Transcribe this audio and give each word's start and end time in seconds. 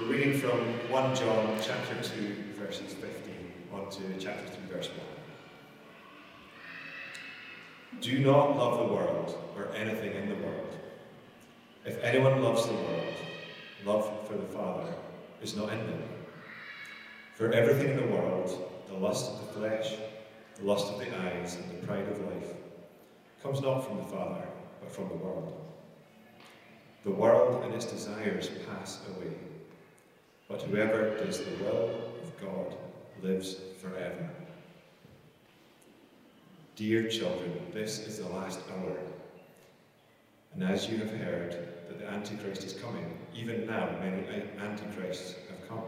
We're 0.00 0.12
reading 0.12 0.38
from 0.38 0.60
1 0.90 1.16
John 1.16 1.58
chapter 1.60 1.94
2, 1.94 2.34
verses 2.56 2.94
15, 2.94 3.52
on 3.72 3.90
to 3.90 4.00
chapter 4.20 4.46
3, 4.46 4.76
verse 4.76 4.90
1. 4.90 4.98
Do 8.00 8.20
not 8.20 8.56
love 8.56 8.78
the 8.78 8.94
world 8.94 9.36
or 9.56 9.74
anything 9.74 10.14
in 10.14 10.28
the 10.28 10.36
world. 10.36 10.76
If 11.84 12.00
anyone 12.04 12.42
loves 12.42 12.66
the 12.66 12.74
world, 12.74 13.14
love 13.84 14.28
for 14.28 14.36
the 14.36 14.46
Father 14.46 14.94
is 15.42 15.56
not 15.56 15.72
in 15.72 15.78
them. 15.78 16.04
For 17.34 17.50
everything 17.50 17.90
in 17.90 17.96
the 17.96 18.16
world, 18.16 18.70
the 18.86 18.94
lust 18.94 19.32
of 19.32 19.48
the 19.48 19.54
flesh, 19.54 19.96
the 20.60 20.64
lust 20.64 20.92
of 20.92 21.00
the 21.00 21.12
eyes, 21.22 21.56
and 21.56 21.72
the 21.72 21.84
pride 21.84 22.06
of 22.06 22.20
life, 22.20 22.54
comes 23.42 23.60
not 23.60 23.84
from 23.84 23.96
the 23.96 24.04
Father, 24.04 24.46
but 24.80 24.92
from 24.92 25.08
the 25.08 25.16
world. 25.16 25.60
The 27.02 27.10
world 27.10 27.64
and 27.64 27.74
its 27.74 27.86
desires 27.86 28.48
pass 28.68 29.00
away, 29.08 29.34
but 30.48 30.62
whoever 30.62 31.16
does 31.18 31.44
the 31.44 31.64
will 31.64 31.90
of 32.22 32.40
God 32.40 32.74
lives 33.22 33.56
forever. 33.80 34.30
Dear 36.74 37.08
children, 37.08 37.52
this 37.72 38.06
is 38.06 38.18
the 38.18 38.28
last 38.28 38.60
hour. 38.70 38.96
And 40.54 40.62
as 40.62 40.88
you 40.88 40.96
have 40.98 41.10
heard 41.10 41.52
that 41.88 41.98
the 41.98 42.08
Antichrist 42.08 42.64
is 42.64 42.72
coming, 42.72 43.18
even 43.34 43.66
now 43.66 43.90
many 44.00 44.24
Antichrists 44.60 45.34
have 45.50 45.68
come. 45.68 45.84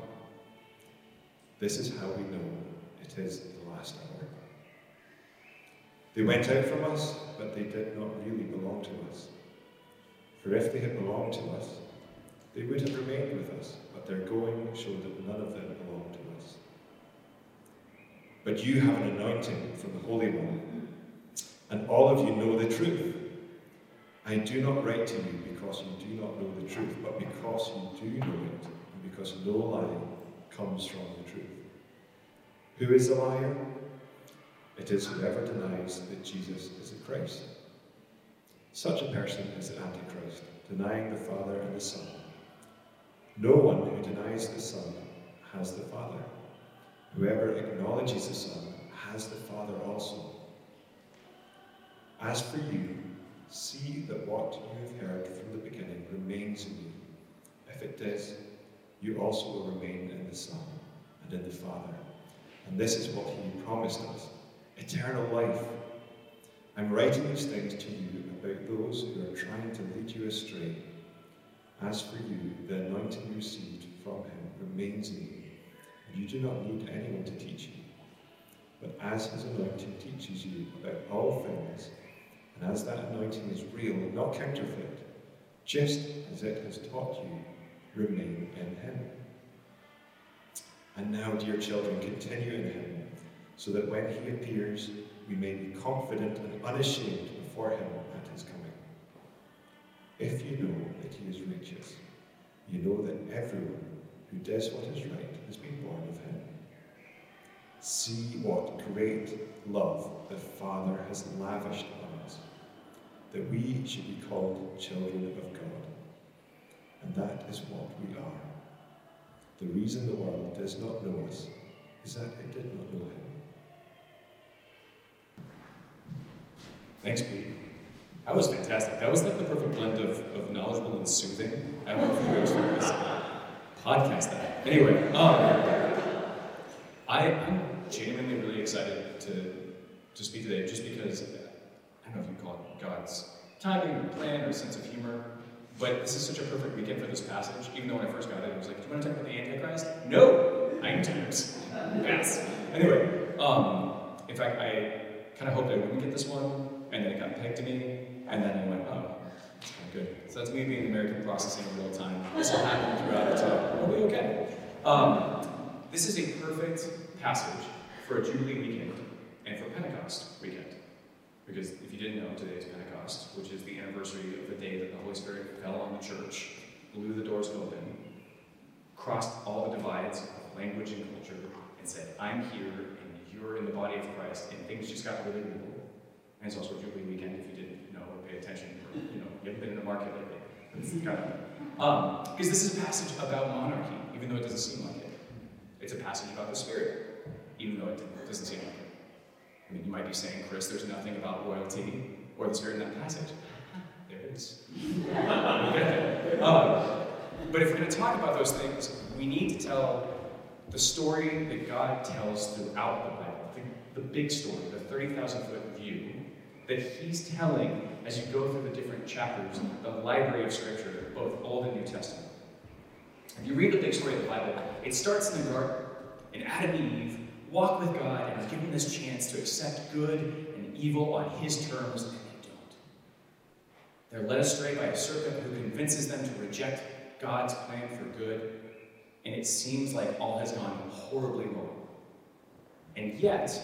This 1.58 1.78
is 1.78 1.96
how 1.98 2.08
we 2.08 2.22
know 2.24 2.44
it 3.02 3.18
is 3.18 3.40
the 3.40 3.70
last 3.70 3.94
hour. 3.96 4.28
They 6.14 6.22
went 6.22 6.50
out 6.50 6.64
from 6.66 6.84
us, 6.84 7.14
but 7.38 7.54
they 7.54 7.62
did 7.62 7.96
not 7.96 8.08
really 8.26 8.44
belong 8.44 8.82
to 8.82 8.90
us. 9.10 9.28
For 10.42 10.54
if 10.54 10.72
they 10.72 10.80
had 10.80 10.98
belonged 10.98 11.34
to 11.34 11.50
us, 11.52 11.68
they 12.54 12.64
would 12.64 12.80
have 12.80 12.98
remained 12.98 13.38
with 13.38 13.50
us, 13.60 13.76
their 14.10 14.18
going 14.26 14.68
showed 14.74 15.04
that 15.04 15.26
none 15.26 15.40
of 15.40 15.54
them 15.54 15.76
belonged 15.84 16.14
to 16.14 16.44
us. 16.44 16.54
But 18.42 18.64
you 18.64 18.80
have 18.80 18.96
an 19.02 19.10
anointing 19.10 19.76
from 19.76 19.92
the 19.92 20.00
Holy 20.00 20.30
One, 20.30 20.88
and 21.70 21.88
all 21.88 22.08
of 22.08 22.26
you 22.26 22.34
know 22.34 22.58
the 22.58 22.68
truth. 22.74 23.14
I 24.26 24.36
do 24.36 24.62
not 24.62 24.84
write 24.84 25.06
to 25.06 25.14
you 25.14 25.38
because 25.52 25.82
you 25.82 26.08
do 26.08 26.20
not 26.20 26.40
know 26.40 26.52
the 26.60 26.68
truth, 26.68 26.96
but 27.02 27.20
because 27.20 27.70
you 27.70 28.10
do 28.10 28.18
know 28.18 28.26
it, 28.26 28.64
and 28.64 29.10
because 29.10 29.36
no 29.46 29.52
lie 29.52 30.56
comes 30.56 30.86
from 30.86 31.02
the 31.16 31.30
truth. 31.30 31.46
Who 32.78 32.92
is 32.92 33.08
the 33.08 33.14
liar? 33.14 33.56
It 34.76 34.90
is 34.90 35.06
whoever 35.06 35.46
denies 35.46 36.00
that 36.08 36.24
Jesus 36.24 36.70
is 36.82 36.90
the 36.90 37.04
Christ. 37.04 37.42
Such 38.72 39.02
a 39.02 39.12
person 39.12 39.42
is 39.58 39.70
the 39.70 39.78
Antichrist, 39.80 40.42
denying 40.68 41.10
the 41.10 41.16
Father 41.16 41.60
and 41.60 41.76
the 41.76 41.80
Son. 41.80 42.06
No 43.36 43.52
one 43.52 43.88
who 43.88 44.02
denies 44.02 44.48
the 44.48 44.60
Son 44.60 44.94
has 45.52 45.72
the 45.72 45.84
Father. 45.84 46.22
Whoever 47.16 47.54
acknowledges 47.54 48.28
the 48.28 48.34
Son 48.34 48.74
has 49.12 49.28
the 49.28 49.36
Father 49.36 49.74
also. 49.86 50.36
As 52.20 52.42
for 52.42 52.58
you, 52.58 52.96
see 53.48 54.04
that 54.08 54.26
what 54.26 54.54
you 54.54 54.86
have 54.86 55.08
heard 55.08 55.28
from 55.28 55.52
the 55.52 55.58
beginning 55.58 56.06
remains 56.12 56.66
in 56.66 56.72
you. 56.72 56.92
If 57.68 57.82
it 57.82 57.98
does, 57.98 58.34
you 59.00 59.18
also 59.18 59.46
will 59.50 59.72
remain 59.72 60.10
in 60.10 60.28
the 60.28 60.36
Son 60.36 60.60
and 61.24 61.32
in 61.32 61.48
the 61.48 61.54
Father. 61.54 61.94
And 62.68 62.78
this 62.78 62.96
is 62.96 63.08
what 63.08 63.26
he 63.26 63.60
promised 63.62 64.00
us 64.02 64.28
eternal 64.76 65.26
life. 65.34 65.62
I'm 66.76 66.90
writing 66.90 67.28
these 67.28 67.46
things 67.46 67.74
to 67.74 67.90
you 67.90 68.24
about 68.42 68.68
those 68.68 69.02
who 69.02 69.22
are 69.22 69.36
trying 69.36 69.72
to 69.72 69.82
lead 69.94 70.10
you 70.10 70.28
astray. 70.28 70.76
As 71.82 72.02
for 72.02 72.16
you, 72.16 72.52
the 72.68 72.74
anointing 72.74 73.28
you 73.28 73.36
received 73.36 73.86
from 74.04 74.16
him 74.16 74.50
remains 74.60 75.10
in 75.10 75.20
you, 75.20 75.42
you 76.14 76.28
do 76.28 76.40
not 76.40 76.66
need 76.66 76.88
anyone 76.90 77.24
to 77.24 77.32
teach 77.32 77.68
you. 77.68 77.82
But 78.82 78.98
as 79.02 79.26
his 79.26 79.44
anointing 79.44 79.96
teaches 79.98 80.44
you 80.44 80.66
about 80.82 80.96
all 81.10 81.42
things, 81.46 81.90
and 82.54 82.70
as 82.70 82.84
that 82.84 82.98
anointing 83.10 83.50
is 83.50 83.64
real 83.72 83.94
and 83.94 84.14
not 84.14 84.34
counterfeit, 84.34 84.98
just 85.64 86.00
as 86.34 86.42
it 86.42 86.64
has 86.64 86.78
taught 86.90 87.24
you, 87.24 87.44
remain 87.94 88.50
in 88.58 88.76
him. 88.76 89.00
And 90.96 91.10
now, 91.10 91.32
dear 91.32 91.56
children, 91.56 91.98
continue 92.00 92.54
in 92.54 92.64
him, 92.72 93.08
so 93.56 93.70
that 93.72 93.88
when 93.88 94.08
he 94.10 94.30
appears, 94.30 94.90
we 95.28 95.34
may 95.34 95.54
be 95.54 95.74
confident 95.80 96.38
and 96.38 96.64
unashamed 96.64 97.30
before 97.42 97.70
him 97.70 97.86
at 98.14 98.32
his 98.32 98.42
coming. 98.42 98.69
If 100.20 100.44
you 100.44 100.58
know 100.58 100.84
that 101.02 101.14
he 101.14 101.30
is 101.30 101.40
righteous, 101.40 101.94
you 102.70 102.80
know 102.80 103.00
that 103.06 103.34
everyone 103.34 103.86
who 104.30 104.36
does 104.38 104.70
what 104.70 104.84
is 104.94 105.02
right 105.06 105.34
has 105.46 105.56
been 105.56 105.80
born 105.82 106.02
of 106.10 106.16
him. 106.18 106.42
See 107.80 108.38
what 108.42 108.92
great 108.92 109.32
love 109.66 110.10
the 110.28 110.36
Father 110.36 111.02
has 111.08 111.24
lavished 111.38 111.86
on 112.02 112.20
us, 112.26 112.36
that 113.32 113.50
we 113.50 113.82
should 113.86 114.06
be 114.06 114.26
called 114.28 114.78
children 114.78 115.24
of 115.24 115.52
God. 115.54 115.86
And 117.02 117.14
that 117.14 117.46
is 117.48 117.62
what 117.70 117.88
we 118.02 118.14
are. 118.18 118.40
The 119.58 119.68
reason 119.68 120.06
the 120.06 120.16
world 120.16 120.58
does 120.58 120.78
not 120.78 121.02
know 121.02 121.26
us 121.28 121.46
is 122.04 122.14
that 122.16 122.26
it 122.26 122.52
did 122.52 122.74
not 122.74 122.92
know 122.92 123.06
him. 123.06 123.20
Thanks, 127.02 127.22
Pete. 127.22 127.59
That 128.26 128.36
was 128.36 128.48
fantastic. 128.48 129.00
That 129.00 129.10
was 129.10 129.24
like 129.24 129.38
the 129.38 129.44
perfect 129.44 129.74
blend 129.74 129.98
of, 129.98 130.18
of 130.36 130.50
knowledgeable 130.50 130.96
and 130.96 131.08
soothing. 131.08 131.80
I 131.86 131.92
don't 131.92 132.02
know 132.02 132.14
if 132.14 132.28
you 132.28 132.34
guys 132.34 132.52
this 132.52 132.92
podcast 133.84 134.30
that. 134.30 134.66
Anyway, 134.66 135.10
um, 135.12 135.36
I, 137.08 137.32
I'm 137.32 137.60
genuinely 137.90 138.34
really 138.34 138.60
excited 138.60 139.18
to, 139.20 139.54
to 140.14 140.24
speak 140.24 140.44
today 140.44 140.66
just 140.66 140.84
because, 140.84 141.22
I 141.22 142.10
don't 142.10 142.22
know 142.22 142.22
if 142.22 142.38
you 142.38 142.44
call 142.44 142.54
it 142.54 142.82
God's 142.82 143.28
timing 143.58 143.96
or 143.96 144.04
plan 144.10 144.42
or 144.42 144.52
sense 144.52 144.76
of 144.76 144.84
humor, 144.86 145.24
but 145.78 146.02
this 146.02 146.14
is 146.14 146.24
such 146.24 146.38
a 146.38 146.42
perfect 146.42 146.76
weekend 146.76 147.00
for 147.00 147.08
this 147.08 147.20
passage. 147.20 147.68
Even 147.74 147.88
though 147.88 147.96
when 147.96 148.06
I 148.06 148.12
first 148.12 148.30
got 148.30 148.44
it, 148.44 148.52
I 148.54 148.58
was 148.58 148.68
like, 148.68 148.76
do 148.76 148.86
you 148.86 148.90
want 148.90 149.02
to 149.02 149.08
talk 149.08 149.18
about 149.18 149.30
the 149.30 149.38
Antichrist? 149.40 149.86
No! 150.08 150.70
Nine 150.82 151.02
times. 151.02 151.58
Pass. 151.72 152.46
Anyway, 152.72 153.36
um, 153.38 153.92
in 154.28 154.36
fact, 154.36 154.60
I 154.60 155.02
kind 155.38 155.48
of 155.50 155.54
hoped 155.54 155.70
I 155.70 155.76
wouldn't 155.76 156.00
get 156.00 156.12
this 156.12 156.26
one, 156.26 156.68
and 156.92 157.04
then 157.04 157.12
it 157.12 157.20
got 157.20 157.34
pegged 157.40 157.56
to 157.56 157.62
me, 157.62 158.06
and 158.30 158.42
then 158.42 158.58
I 158.58 158.66
went, 158.68 158.86
oh, 158.88 159.16
that's 159.60 159.72
good. 159.92 160.16
So 160.28 160.38
that's 160.38 160.50
me 160.50 160.64
being 160.64 160.86
American 160.86 161.24
processing 161.24 161.64
in 161.72 161.84
real 161.84 161.94
time. 161.94 162.22
This 162.36 162.52
will 162.52 162.64
happen 162.64 163.04
throughout 163.04 163.32
it, 163.32 163.38
so 163.38 163.84
we'll 163.86 163.96
be 163.96 164.04
okay. 164.04 164.56
Um, 164.84 165.46
this 165.90 166.08
is 166.08 166.18
a 166.18 166.32
perfect 166.40 166.88
passage 167.20 167.66
for 168.06 168.18
a 168.18 168.24
Jubilee 168.24 168.60
weekend 168.60 168.94
and 169.46 169.58
for 169.58 169.68
Pentecost 169.70 170.40
weekend. 170.40 170.66
Because 171.46 171.72
if 171.72 171.92
you 171.92 171.98
didn't 171.98 172.22
know, 172.22 172.32
today 172.34 172.54
is 172.54 172.64
Pentecost, 172.64 173.36
which 173.36 173.50
is 173.50 173.62
the 173.64 173.78
anniversary 173.80 174.38
of 174.40 174.48
the 174.48 174.54
day 174.54 174.78
that 174.78 174.92
the 174.92 174.98
Holy 175.02 175.16
Spirit 175.16 175.60
fell 175.62 175.80
on 175.80 175.92
the 175.92 176.04
church, 176.04 176.52
blew 176.94 177.12
the 177.12 177.24
doors 177.24 177.48
open, 177.48 177.78
crossed 178.96 179.32
all 179.44 179.70
the 179.70 179.76
divides 179.76 180.20
of 180.20 180.56
language 180.56 180.92
and 180.92 181.04
culture, 181.16 181.34
and 181.80 181.88
said, 181.88 182.14
I'm 182.20 182.48
here, 182.50 182.68
and 182.68 183.18
you're 183.32 183.56
in 183.56 183.64
the 183.64 183.72
body 183.72 183.96
of 183.98 184.06
Christ, 184.16 184.52
and 184.52 184.64
things 184.68 184.88
just 184.88 185.04
got 185.04 185.26
really 185.26 185.40
real. 185.40 185.70
And 186.40 186.46
it's 186.50 186.56
also 186.56 186.78
a 186.78 186.80
Jubilee 186.80 187.02
weekend 187.02 187.40
if 187.40 187.50
you 187.50 187.64
didn't 187.64 187.92
know 187.92 188.00
or 188.00 188.28
pay 188.28 188.29
attention, 188.40 188.68
you 188.94 189.20
know, 189.20 189.26
you 189.42 189.50
haven't 189.50 189.60
been 189.60 189.70
in 189.70 189.76
the 189.76 189.84
market 189.84 190.12
lately. 190.14 190.36
It's 190.78 190.92
um, 191.80 192.24
because 192.24 192.48
this 192.48 192.62
is 192.62 192.78
a 192.78 192.84
passage 192.84 193.16
about 193.18 193.48
monarchy, 193.48 193.94
even 194.14 194.28
though 194.28 194.36
it 194.36 194.42
doesn't 194.42 194.58
seem 194.58 194.86
like 194.86 194.96
it. 194.96 195.18
It's 195.80 195.92
a 195.92 195.96
passage 195.96 196.30
about 196.32 196.50
the 196.50 196.56
Spirit, 196.56 197.26
even 197.58 197.78
though 197.78 197.88
it 197.88 198.26
doesn't 198.26 198.44
seem 198.44 198.58
like 198.58 198.68
it. 198.68 198.74
I 199.68 199.72
mean, 199.72 199.84
you 199.86 199.90
might 199.90 200.06
be 200.06 200.14
saying, 200.14 200.44
Chris, 200.48 200.68
there's 200.68 200.86
nothing 200.86 201.16
about 201.16 201.46
royalty 201.48 202.10
or 202.38 202.48
the 202.48 202.54
Spirit 202.54 202.74
in 202.74 202.80
that 202.80 203.00
passage. 203.00 203.28
There 204.08 204.18
is. 204.34 204.62
um, 206.42 207.06
but 207.50 207.62
if 207.62 207.70
we're 207.70 207.78
going 207.78 207.88
to 207.88 207.96
talk 207.96 208.16
about 208.16 208.34
those 208.34 208.52
things, 208.52 209.02
we 209.16 209.26
need 209.26 209.58
to 209.58 209.66
tell 209.66 210.08
the 210.70 210.78
story 210.78 211.46
that 211.46 211.66
God 211.68 212.04
tells 212.04 212.54
throughout 212.54 213.04
the 213.04 213.24
Bible, 213.24 213.50
the, 213.94 214.00
the 214.00 214.06
big 214.06 214.30
story, 214.30 214.58
the 214.70 214.80
30,000 214.80 215.42
foot 215.46 215.78
view 215.78 216.12
that 216.68 216.80
He's 216.80 217.28
telling 217.30 217.89
as 218.04 218.18
you 218.18 218.26
go 218.32 218.50
through 218.50 218.62
the 218.62 218.74
different 218.74 219.06
chapters, 219.06 219.58
of 219.58 219.82
the 219.82 220.00
library 220.02 220.44
of 220.44 220.52
Scripture, 220.52 221.12
both 221.14 221.32
Old 221.42 221.66
and 221.66 221.76
New 221.76 221.86
Testament. 221.86 222.26
If 223.40 223.46
you 223.46 223.54
read 223.54 223.72
the 223.72 223.78
big 223.78 223.94
story 223.94 224.14
of 224.14 224.22
the 224.22 224.28
Bible, 224.28 224.54
it 224.84 224.94
starts 224.94 225.34
in 225.34 225.44
the 225.44 225.50
garden, 225.50 225.76
and 226.34 226.44
Adam 226.44 226.76
and 226.76 227.02
Eve 227.02 227.18
walk 227.50 227.80
with 227.80 227.92
God 227.98 228.30
and 228.30 228.40
are 228.40 228.50
given 228.50 228.70
this 228.70 228.94
chance 228.94 229.30
to 229.32 229.38
accept 229.38 229.92
good 229.92 230.20
and 230.56 230.76
evil 230.76 231.14
on 231.14 231.30
His 231.38 231.68
terms, 231.68 232.04
and 232.04 232.12
they 232.12 232.48
don't. 232.48 232.74
They're 234.10 234.28
led 234.28 234.40
astray 234.40 234.74
by 234.74 234.84
a 234.84 234.96
serpent 234.96 235.42
who 235.42 235.54
convinces 235.54 236.08
them 236.08 236.22
to 236.22 236.40
reject 236.40 236.82
God's 237.20 237.54
plan 237.54 237.88
for 237.88 238.04
good, 238.18 238.60
and 239.24 239.34
it 239.34 239.46
seems 239.46 239.94
like 239.94 240.18
all 240.20 240.38
has 240.38 240.52
gone 240.52 240.78
horribly 240.90 241.46
wrong. 241.46 241.86
And 242.96 243.14
yet, 243.18 243.60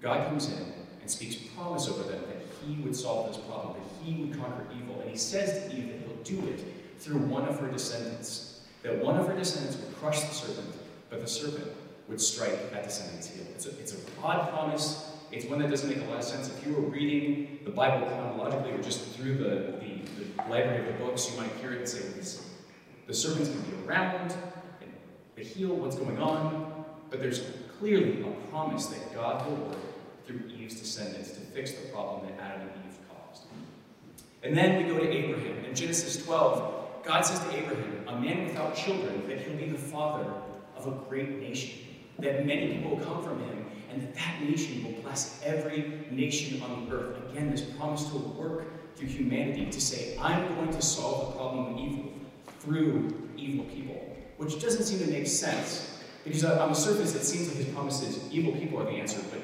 God 0.00 0.26
comes 0.26 0.48
in 0.48 0.72
and 1.00 1.10
speaks 1.10 1.36
promise 1.36 1.88
over 1.88 2.02
them 2.02 2.22
that 2.26 2.39
He 2.66 2.80
would 2.82 2.94
solve 2.96 3.28
this 3.28 3.38
problem, 3.44 3.74
that 3.74 4.04
He 4.04 4.22
would 4.22 4.38
conquer 4.38 4.64
evil. 4.76 5.00
And 5.00 5.10
He 5.10 5.16
says 5.16 5.70
to 5.70 5.76
Eve 5.76 5.88
that 5.88 5.98
He'll 6.06 6.42
do 6.42 6.48
it 6.48 6.64
through 6.98 7.18
one 7.18 7.46
of 7.48 7.58
her 7.60 7.68
descendants. 7.68 8.60
that 8.82 9.02
one 9.02 9.16
of 9.18 9.26
her 9.26 9.36
descendants 9.36 9.76
would 9.76 9.94
crush 9.96 10.20
the 10.20 10.34
serpent, 10.34 10.74
but 11.10 11.20
the 11.20 11.28
serpent 11.28 11.68
would 12.08 12.20
strike 12.20 12.70
that 12.72 12.84
descendant's 12.84 13.28
heel. 13.28 13.44
It's 13.54 13.66
a, 13.66 13.70
it's 13.78 13.94
a 13.94 13.96
odd 14.22 14.50
promise. 14.50 15.10
It's 15.32 15.46
one 15.46 15.60
that 15.60 15.70
doesn't 15.70 15.88
make 15.88 16.00
a 16.06 16.10
lot 16.10 16.18
of 16.18 16.24
sense. 16.24 16.48
If 16.48 16.66
you 16.66 16.74
were 16.74 16.80
reading 16.80 17.60
the 17.64 17.70
Bible 17.70 18.06
chronologically 18.06 18.72
or 18.72 18.82
just 18.82 19.04
through 19.14 19.34
the, 19.34 19.78
the, 19.78 20.24
the 20.24 20.50
library 20.50 20.80
of 20.80 20.86
the 20.86 21.04
books, 21.04 21.30
you 21.30 21.40
might 21.40 21.52
hear 21.60 21.72
it 21.72 21.78
and 21.78 21.88
say, 21.88 22.00
the 23.06 23.14
serpent's 23.14 23.48
going 23.48 23.64
to 23.64 23.70
be 23.70 23.86
around, 23.86 24.34
and 24.80 24.92
the 25.36 25.42
heel, 25.42 25.74
what's 25.74 25.96
going 25.96 26.18
on? 26.18 26.84
But 27.10 27.20
there's 27.20 27.42
clearly 27.78 28.22
a 28.22 28.30
promise 28.50 28.86
that 28.86 29.14
God 29.14 29.46
will 29.46 29.56
work 29.66 29.78
through 30.30 30.48
Eve's 30.56 30.78
descendants 30.78 31.30
to 31.30 31.40
fix 31.40 31.72
the 31.72 31.88
problem 31.88 32.26
that 32.26 32.40
Adam 32.40 32.62
and 32.62 32.70
Eve 32.86 32.98
caused. 33.08 33.42
And 34.42 34.56
then 34.56 34.76
we 34.76 34.92
go 34.92 34.98
to 34.98 35.08
Abraham. 35.08 35.64
In 35.64 35.74
Genesis 35.74 36.24
12, 36.24 37.04
God 37.04 37.22
says 37.22 37.40
to 37.40 37.56
Abraham, 37.56 38.04
a 38.06 38.20
man 38.20 38.44
without 38.44 38.76
children, 38.76 39.26
that 39.28 39.40
he'll 39.40 39.56
be 39.56 39.66
the 39.66 39.78
father 39.78 40.30
of 40.76 40.86
a 40.86 40.92
great 41.08 41.40
nation, 41.40 41.80
that 42.20 42.46
many 42.46 42.74
people 42.74 42.96
will 42.96 43.04
come 43.04 43.22
from 43.22 43.40
him, 43.40 43.64
and 43.90 44.02
that 44.02 44.14
that 44.14 44.42
nation 44.42 44.84
will 44.84 45.02
bless 45.02 45.40
every 45.44 46.06
nation 46.10 46.62
on 46.62 46.88
the 46.88 46.94
earth. 46.94 47.30
Again, 47.30 47.50
this 47.50 47.62
promise 47.62 48.04
to 48.10 48.18
work 48.18 48.96
through 48.96 49.08
humanity 49.08 49.66
to 49.66 49.80
say, 49.80 50.16
I'm 50.18 50.54
going 50.54 50.70
to 50.70 50.82
solve 50.82 51.32
the 51.32 51.38
problem 51.38 51.74
of 51.74 51.80
evil 51.80 52.12
through 52.60 53.28
evil 53.36 53.64
people, 53.64 54.16
which 54.36 54.60
doesn't 54.60 54.84
seem 54.84 55.00
to 55.00 55.10
make 55.10 55.26
sense. 55.26 55.98
Because 56.22 56.44
on 56.44 56.68
the 56.68 56.74
surface, 56.74 57.14
it 57.14 57.24
seems 57.24 57.48
like 57.48 57.56
his 57.56 57.74
promise 57.74 58.02
is 58.02 58.30
evil 58.30 58.52
people 58.52 58.78
are 58.78 58.84
the 58.84 58.90
answer, 58.90 59.20
but 59.30 59.40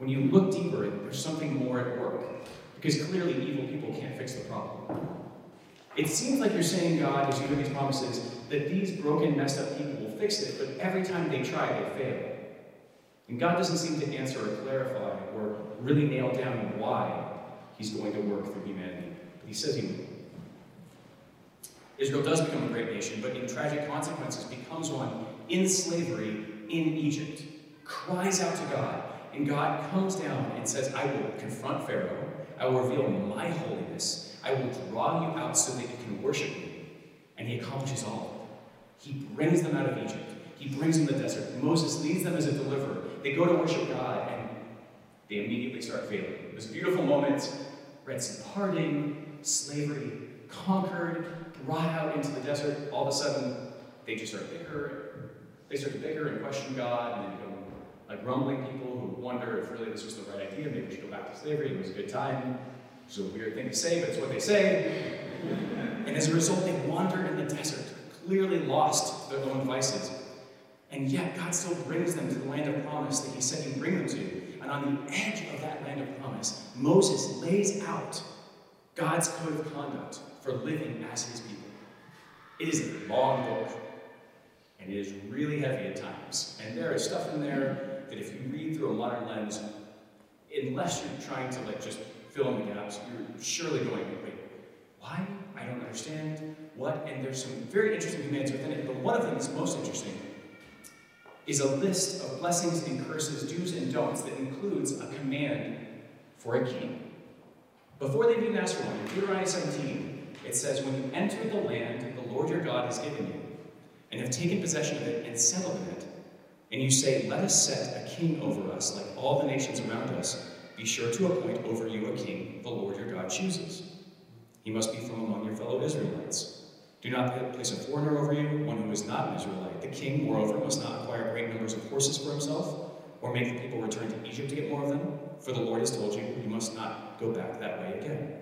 when 0.00 0.08
you 0.08 0.22
look 0.22 0.50
deeper, 0.50 0.88
there's 0.88 1.22
something 1.22 1.54
more 1.54 1.78
at 1.78 2.00
work. 2.00 2.22
Because 2.74 3.04
clearly, 3.04 3.34
evil 3.46 3.68
people 3.68 3.94
can't 4.00 4.16
fix 4.16 4.32
the 4.32 4.44
problem. 4.44 4.98
It 5.94 6.08
seems 6.08 6.40
like 6.40 6.54
you're 6.54 6.62
saying, 6.62 7.00
God, 7.00 7.28
as 7.28 7.38
you 7.40 7.48
do 7.48 7.54
these 7.54 7.68
promises, 7.68 8.38
that 8.48 8.70
these 8.70 8.92
broken, 8.92 9.36
messed 9.36 9.60
up 9.60 9.76
people 9.76 10.06
will 10.06 10.16
fix 10.16 10.40
it, 10.40 10.58
but 10.58 10.82
every 10.82 11.04
time 11.04 11.28
they 11.28 11.42
try, 11.42 11.66
they 11.66 12.02
fail. 12.02 12.36
And 13.28 13.38
God 13.38 13.58
doesn't 13.58 13.76
seem 13.76 14.00
to 14.00 14.16
answer 14.16 14.40
or 14.40 14.56
clarify 14.62 15.18
or 15.36 15.58
really 15.80 16.08
nail 16.08 16.32
down 16.32 16.78
why 16.78 17.26
He's 17.76 17.90
going 17.90 18.14
to 18.14 18.20
work 18.20 18.50
through 18.50 18.64
humanity. 18.64 19.12
But 19.40 19.48
He 19.48 19.54
says 19.54 19.76
He 19.76 19.86
will. 19.86 20.06
Israel 21.98 22.22
does 22.22 22.40
become 22.40 22.64
a 22.64 22.68
great 22.68 22.90
nation, 22.90 23.20
but 23.20 23.36
in 23.36 23.46
tragic 23.46 23.86
consequences 23.86 24.44
becomes 24.44 24.88
one 24.88 25.26
in 25.50 25.68
slavery 25.68 26.46
in 26.70 26.96
Egypt, 26.96 27.42
cries 27.84 28.40
out 28.40 28.56
to 28.56 28.62
God, 28.74 29.09
and 29.34 29.48
God 29.48 29.90
comes 29.90 30.16
down 30.16 30.52
and 30.56 30.68
says, 30.68 30.94
I 30.94 31.06
will 31.06 31.30
confront 31.38 31.86
Pharaoh, 31.86 32.28
I 32.58 32.66
will 32.66 32.82
reveal 32.82 33.08
my 33.08 33.48
holiness, 33.48 34.36
I 34.44 34.54
will 34.54 34.70
draw 34.88 35.22
you 35.22 35.38
out 35.38 35.56
so 35.56 35.72
that 35.74 35.82
you 35.82 35.96
can 36.04 36.22
worship 36.22 36.50
me. 36.50 36.88
And 37.38 37.48
he 37.48 37.58
accomplishes 37.58 38.04
all. 38.04 38.48
He 38.98 39.12
brings 39.12 39.62
them 39.62 39.76
out 39.76 39.86
of 39.86 39.96
Egypt. 39.98 40.30
He 40.58 40.68
brings 40.68 40.98
them 40.98 41.06
to 41.06 41.14
the 41.14 41.22
desert. 41.22 41.62
Moses 41.62 42.02
leads 42.02 42.22
them 42.22 42.36
as 42.36 42.46
a 42.46 42.52
deliverer. 42.52 43.02
They 43.22 43.32
go 43.32 43.46
to 43.46 43.54
worship 43.54 43.88
God, 43.88 44.30
and 44.30 44.48
they 45.28 45.44
immediately 45.44 45.80
start 45.80 46.06
failing. 46.06 46.32
It 46.32 46.54
was 46.54 46.68
a 46.68 46.72
beautiful 46.72 47.02
moment. 47.02 47.50
Red 48.04 48.22
Sea 48.22 48.42
parting, 48.52 49.38
slavery 49.42 50.12
conquered, 50.48 51.24
brought 51.64 51.86
out 51.86 52.16
into 52.16 52.30
the 52.32 52.40
desert. 52.40 52.90
All 52.92 53.06
of 53.06 53.08
a 53.08 53.12
sudden, 53.12 53.72
they 54.04 54.16
just 54.16 54.32
start 54.32 54.50
bicker. 54.50 55.30
They 55.68 55.76
start 55.76 55.92
to 55.92 55.98
bicker 55.98 56.28
and 56.28 56.42
question 56.42 56.74
God, 56.74 57.18
and 57.18 57.32
they 57.32 57.36
become 57.36 57.59
like 58.10 58.24
grumbling 58.24 58.64
people 58.66 58.98
who 58.98 59.22
wonder 59.22 59.58
if 59.60 59.70
really 59.70 59.88
this 59.90 60.04
was 60.04 60.16
the 60.16 60.30
right 60.32 60.52
idea. 60.52 60.66
Maybe 60.66 60.82
we 60.82 60.90
should 60.90 61.02
go 61.02 61.08
back 61.08 61.32
to 61.32 61.38
slavery. 61.38 61.70
It 61.70 61.78
was 61.78 61.90
a 61.90 61.94
good 61.94 62.08
time. 62.08 62.58
It's 63.06 63.16
a 63.18 63.22
weird 63.22 63.54
thing 63.54 63.68
to 63.68 63.74
say, 63.74 64.00
but 64.00 64.08
it's 64.08 64.18
what 64.18 64.30
they 64.30 64.40
say. 64.40 65.20
And 66.06 66.16
as 66.16 66.28
a 66.28 66.34
result, 66.34 66.64
they 66.64 66.72
wander 66.88 67.24
in 67.24 67.36
the 67.36 67.54
desert, 67.54 67.84
clearly 68.26 68.58
lost 68.58 69.30
their 69.30 69.38
own 69.44 69.64
vices. 69.64 70.10
And 70.90 71.08
yet, 71.08 71.36
God 71.36 71.54
still 71.54 71.76
brings 71.84 72.16
them 72.16 72.28
to 72.28 72.34
the 72.34 72.48
land 72.48 72.68
of 72.68 72.82
promise 72.84 73.20
that 73.20 73.32
He 73.32 73.40
said 73.40 73.64
He'd 73.64 73.78
bring 73.78 73.98
them 73.98 74.08
to. 74.08 74.42
And 74.60 74.70
on 74.72 75.06
the 75.06 75.12
edge 75.12 75.42
of 75.54 75.60
that 75.60 75.84
land 75.84 76.00
of 76.00 76.18
promise, 76.20 76.68
Moses 76.74 77.36
lays 77.40 77.80
out 77.84 78.20
God's 78.96 79.28
code 79.28 79.60
of 79.60 79.72
conduct 79.72 80.18
for 80.42 80.52
living 80.52 81.06
as 81.12 81.28
His 81.28 81.40
people. 81.42 81.62
It 82.58 82.68
is 82.68 82.80
a 82.80 83.08
long 83.08 83.44
book, 83.48 83.68
and 84.80 84.92
it 84.92 84.96
is 84.96 85.12
really 85.28 85.60
heavy 85.60 85.86
at 85.86 85.96
times. 85.96 86.60
And 86.66 86.76
there 86.76 86.92
is 86.92 87.04
stuff 87.04 87.32
in 87.32 87.40
there 87.40 87.89
that 88.10 88.18
if 88.18 88.32
you 88.32 88.40
read 88.52 88.76
through 88.76 88.90
a 88.90 88.94
modern 88.94 89.26
lens, 89.26 89.60
unless 90.62 91.02
you're 91.02 91.28
trying 91.28 91.50
to 91.50 91.60
like 91.62 91.82
just 91.82 91.98
fill 92.30 92.48
in 92.48 92.66
the 92.66 92.74
gaps, 92.74 93.00
you're 93.10 93.42
surely 93.42 93.78
going, 93.84 94.04
wait, 94.22 94.34
why? 95.00 95.26
I 95.56 95.64
don't 95.64 95.80
understand. 95.80 96.56
What? 96.74 97.06
And 97.08 97.24
there's 97.24 97.44
some 97.44 97.54
very 97.64 97.94
interesting 97.94 98.22
commands 98.26 98.52
within 98.52 98.72
it, 98.72 98.86
but 98.86 98.96
one 98.96 99.16
of 99.16 99.22
them 99.22 99.36
is 99.36 99.48
most 99.50 99.78
interesting 99.78 100.18
is 101.50 101.60
a 101.60 101.76
list 101.76 102.22
of 102.22 102.38
blessings 102.38 102.86
and 102.86 103.04
curses, 103.06 103.50
do's 103.50 103.74
and 103.74 103.92
don'ts 103.92 104.22
that 104.22 104.38
includes 104.38 105.00
a 105.00 105.06
command 105.08 105.78
for 106.38 106.54
a 106.56 106.66
king. 106.66 107.10
Before 107.98 108.26
they 108.26 108.36
even 108.36 108.56
ask 108.56 108.76
for 108.76 108.84
one, 108.84 108.96
in 108.96 109.06
Deuteronomy 109.08 109.46
17, 109.46 110.36
it 110.46 110.54
says, 110.54 110.82
When 110.84 110.94
you 110.94 111.10
enter 111.12 111.42
the 111.48 111.56
land 111.56 112.16
the 112.16 112.32
Lord 112.32 112.48
your 112.48 112.60
God 112.60 112.86
has 112.86 112.98
given 112.98 113.26
you, 113.26 113.40
and 114.12 114.20
have 114.20 114.30
taken 114.30 114.60
possession 114.60 114.96
of 114.98 115.08
it 115.08 115.26
and 115.26 115.38
settled 115.38 115.76
in 115.76 115.88
it, 115.88 116.06
and 116.72 116.82
you 116.82 116.90
say, 116.90 117.28
Let 117.28 117.40
us 117.40 117.66
set 117.66 118.06
a 118.06 118.08
king 118.16 118.40
over 118.40 118.70
us, 118.72 118.96
like 118.96 119.06
all 119.16 119.40
the 119.40 119.46
nations 119.46 119.80
around 119.80 120.10
us, 120.10 120.50
be 120.76 120.84
sure 120.84 121.12
to 121.12 121.26
appoint 121.26 121.64
over 121.66 121.86
you 121.86 122.06
a 122.06 122.16
king 122.16 122.60
the 122.62 122.70
Lord 122.70 122.96
your 122.96 123.12
God 123.12 123.28
chooses. 123.28 123.82
He 124.64 124.70
must 124.70 124.92
be 124.92 124.98
from 124.98 125.24
among 125.24 125.44
your 125.44 125.56
fellow 125.56 125.82
Israelites. 125.82 126.64
Do 127.02 127.10
not 127.10 127.52
place 127.54 127.72
a 127.72 127.76
foreigner 127.76 128.18
over 128.18 128.32
you, 128.32 128.64
one 128.64 128.82
who 128.82 128.90
is 128.90 129.06
not 129.06 129.28
an 129.28 129.36
Israelite. 129.36 129.80
The 129.80 129.88
king, 129.88 130.24
moreover, 130.24 130.58
must 130.58 130.82
not 130.82 131.02
acquire 131.02 131.32
great 131.32 131.48
numbers 131.48 131.72
of 131.72 131.82
horses 131.88 132.18
for 132.18 132.30
himself, 132.30 132.92
or 133.22 133.32
make 133.32 133.54
the 133.54 133.60
people 133.60 133.80
return 133.80 134.08
to 134.08 134.28
Egypt 134.28 134.50
to 134.50 134.56
get 134.56 134.70
more 134.70 134.82
of 134.82 134.90
them, 134.90 135.18
for 135.40 135.52
the 135.52 135.60
Lord 135.60 135.80
has 135.80 135.96
told 135.96 136.14
you, 136.14 136.22
you 136.42 136.48
must 136.48 136.74
not 136.74 137.18
go 137.18 137.32
back 137.32 137.58
that 137.60 137.80
way 137.80 137.98
again. 137.98 138.32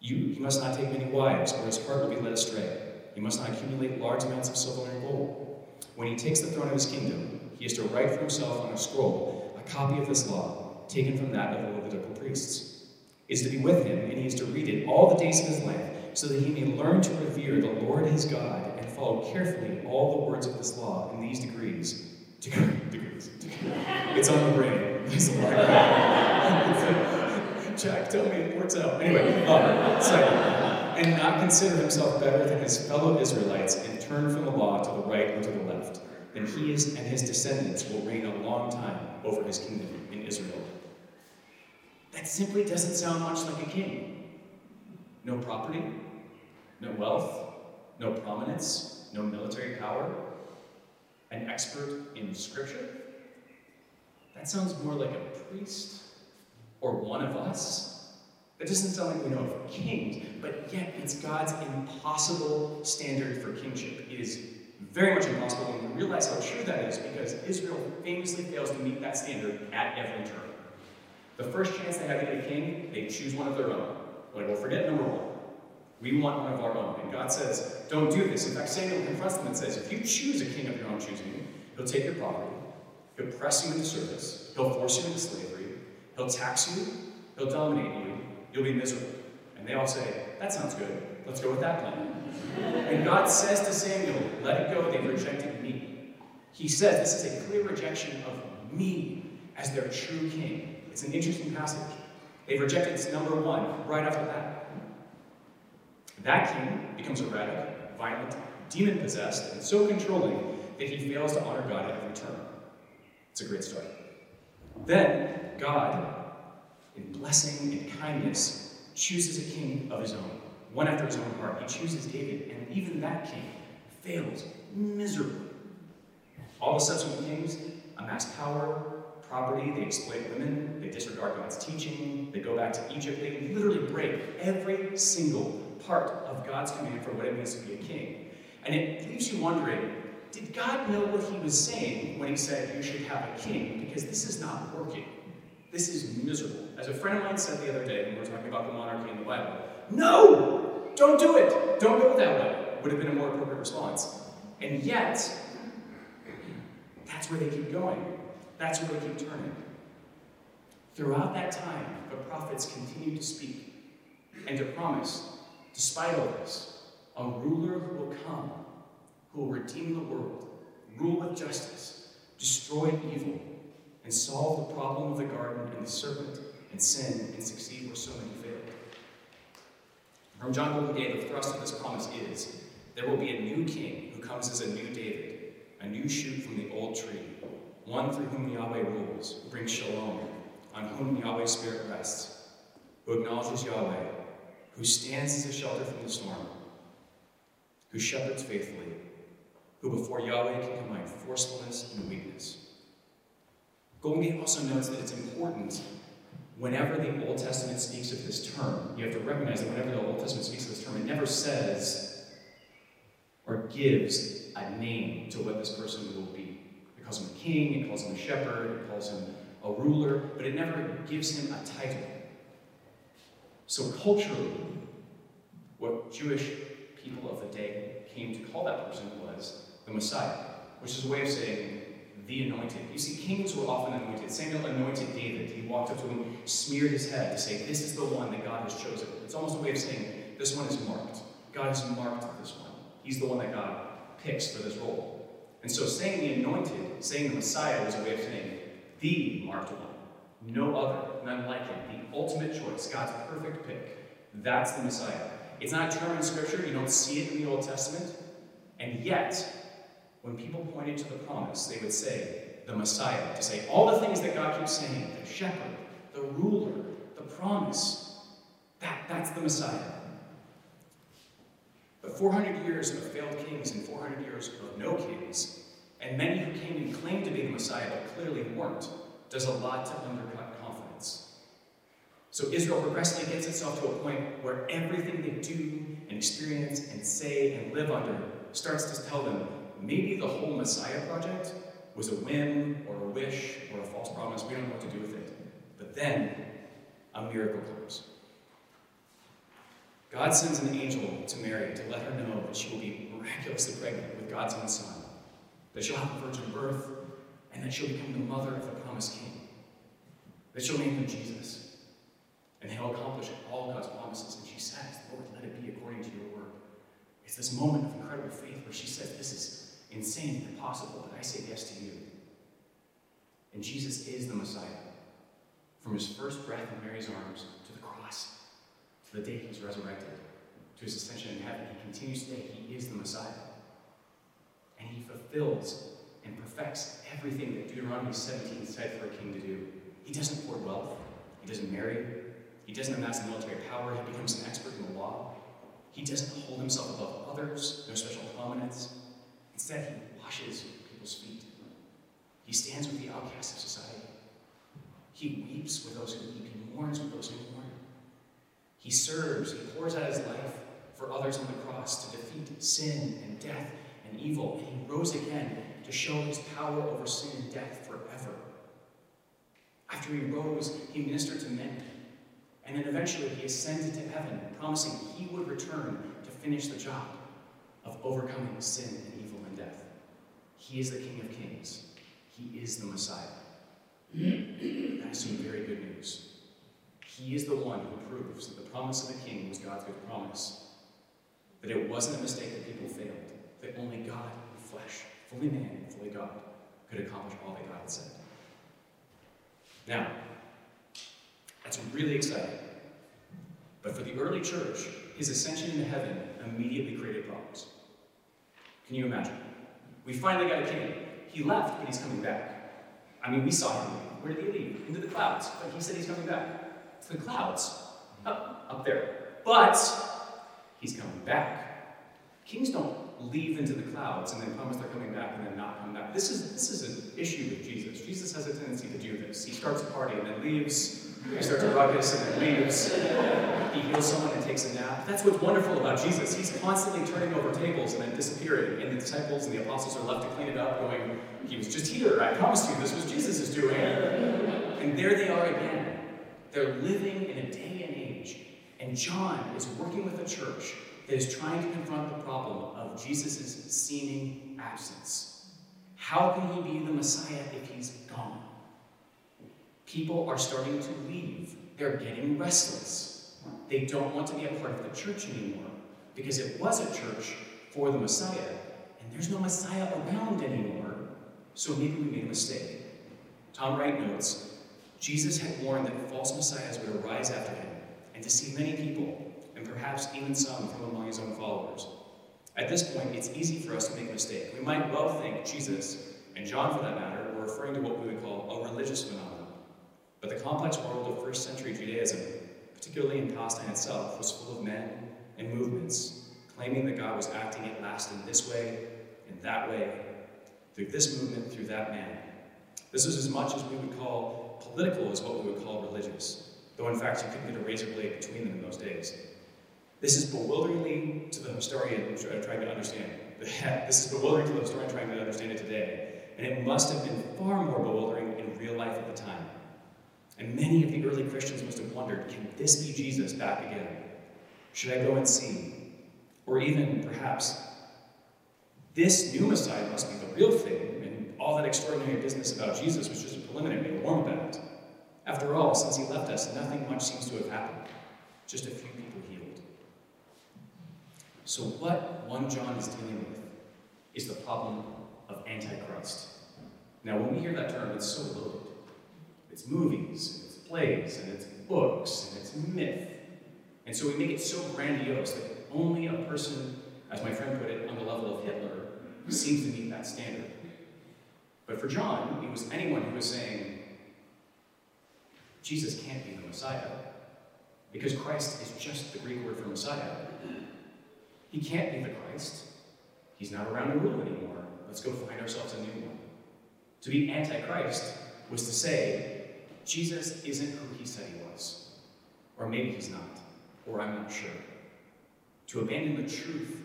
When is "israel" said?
40.22-40.62, 67.42-67.76, 282.48-282.80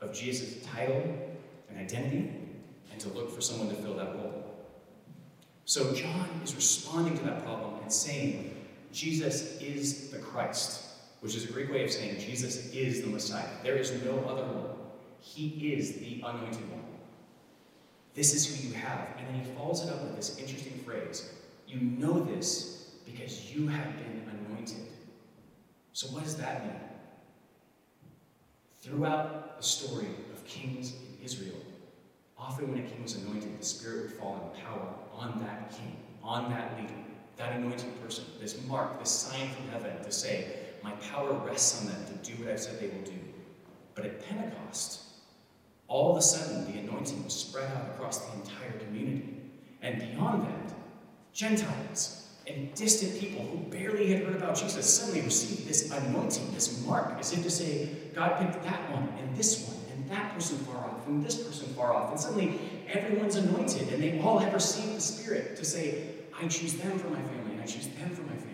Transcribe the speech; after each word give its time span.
of 0.00 0.14
Jesus' 0.14 0.64
title 0.64 1.02
and 1.68 1.78
identity, 1.78 2.30
and 2.92 3.00
to 3.00 3.08
look 3.08 3.34
for 3.34 3.40
someone 3.40 3.68
to 3.68 3.74
fill 3.74 3.96
that 3.96 4.14
role. 4.14 4.44
So 5.64 5.92
John 5.92 6.28
is 6.44 6.54
responding 6.54 7.18
to 7.18 7.24
that 7.24 7.44
problem 7.44 7.80
and 7.82 7.92
saying, 7.92 8.54
Jesus 8.92 9.60
is 9.60 10.10
the 10.10 10.18
Christ, 10.18 10.83
which 11.24 11.34
is 11.34 11.48
a 11.48 11.52
Greek 11.54 11.72
way 11.72 11.82
of 11.82 11.90
saying 11.90 12.20
Jesus 12.20 12.70
is 12.74 13.00
the 13.00 13.06
Messiah. 13.06 13.48
There 13.62 13.76
is 13.76 13.90
no 14.04 14.12
other 14.28 14.44
one. 14.44 14.76
He 15.20 15.72
is 15.72 15.94
the 15.94 16.20
anointed 16.22 16.70
one. 16.70 16.84
This 18.12 18.34
is 18.34 18.44
who 18.44 18.68
you 18.68 18.74
have. 18.74 19.08
And 19.16 19.28
then 19.28 19.42
he 19.42 19.50
follows 19.52 19.82
it 19.82 19.90
up 19.90 20.02
with 20.02 20.16
this 20.16 20.38
interesting 20.38 20.78
phrase 20.84 21.32
You 21.66 21.80
know 21.80 22.22
this 22.22 22.90
because 23.06 23.54
you 23.54 23.66
have 23.68 23.96
been 23.96 24.22
anointed. 24.50 24.82
So, 25.94 26.08
what 26.08 26.24
does 26.24 26.36
that 26.36 26.66
mean? 26.66 26.76
Throughout 28.82 29.56
the 29.56 29.64
story 29.64 30.08
of 30.34 30.44
kings 30.44 30.92
in 30.92 31.24
Israel, 31.24 31.56
often 32.36 32.70
when 32.70 32.84
a 32.84 32.86
king 32.86 33.02
was 33.02 33.14
anointed, 33.14 33.58
the 33.58 33.64
Spirit 33.64 34.02
would 34.02 34.12
fall 34.12 34.52
in 34.52 34.62
power 34.62 34.88
on 35.10 35.42
that 35.42 35.70
king, 35.70 35.96
on 36.22 36.50
that 36.50 36.76
leader, 36.78 36.92
that 37.38 37.56
anointed 37.56 37.98
person, 38.02 38.24
this 38.42 38.62
mark, 38.66 38.98
this 39.00 39.08
sign 39.08 39.48
from 39.48 39.68
heaven 39.70 40.04
to 40.04 40.12
say, 40.12 40.63
My 40.84 40.92
power 41.12 41.32
rests 41.32 41.80
on 41.80 41.86
them 41.86 42.04
to 42.06 42.30
do 42.30 42.42
what 42.42 42.52
I've 42.52 42.60
said 42.60 42.78
they 42.78 42.88
will 42.88 43.04
do. 43.04 43.18
But 43.94 44.04
at 44.04 44.28
Pentecost, 44.28 45.00
all 45.88 46.12
of 46.12 46.18
a 46.18 46.22
sudden 46.22 46.70
the 46.70 46.78
anointing 46.78 47.24
was 47.24 47.32
spread 47.32 47.70
out 47.74 47.94
across 47.94 48.18
the 48.18 48.34
entire 48.34 48.72
community. 48.72 49.40
And 49.80 49.98
beyond 49.98 50.46
that, 50.46 50.74
Gentiles, 51.32 52.28
and 52.46 52.74
distant 52.74 53.18
people 53.18 53.42
who 53.46 53.56
barely 53.70 54.12
had 54.12 54.24
heard 54.24 54.36
about 54.36 54.56
Jesus 54.56 54.92
suddenly 54.92 55.22
received 55.22 55.66
this 55.66 55.90
anointing, 55.90 56.52
this 56.52 56.84
mark, 56.84 57.18
as 57.18 57.32
if 57.32 57.42
to 57.42 57.50
say, 57.50 57.88
God 58.14 58.38
picked 58.38 58.62
that 58.64 58.90
one, 58.90 59.08
and 59.18 59.34
this 59.34 59.66
one, 59.66 59.78
and 59.92 60.10
that 60.10 60.34
person 60.34 60.58
far 60.58 60.76
off, 60.76 61.06
and 61.06 61.24
this 61.24 61.42
person 61.42 61.72
far 61.74 61.94
off. 61.94 62.10
And 62.10 62.20
suddenly 62.20 62.60
everyone's 62.92 63.36
anointed, 63.36 63.88
and 63.90 64.02
they 64.02 64.20
all 64.20 64.38
have 64.38 64.52
received 64.52 64.96
the 64.96 65.00
Spirit 65.00 65.56
to 65.56 65.64
say, 65.64 66.08
I 66.38 66.46
choose 66.48 66.74
them 66.74 66.98
for 66.98 67.08
my 67.08 67.22
family, 67.22 67.52
and 67.52 67.62
I 67.62 67.66
choose 67.66 67.88
them 67.88 68.10
for 68.10 68.22
my 68.22 68.36
family. 68.36 68.53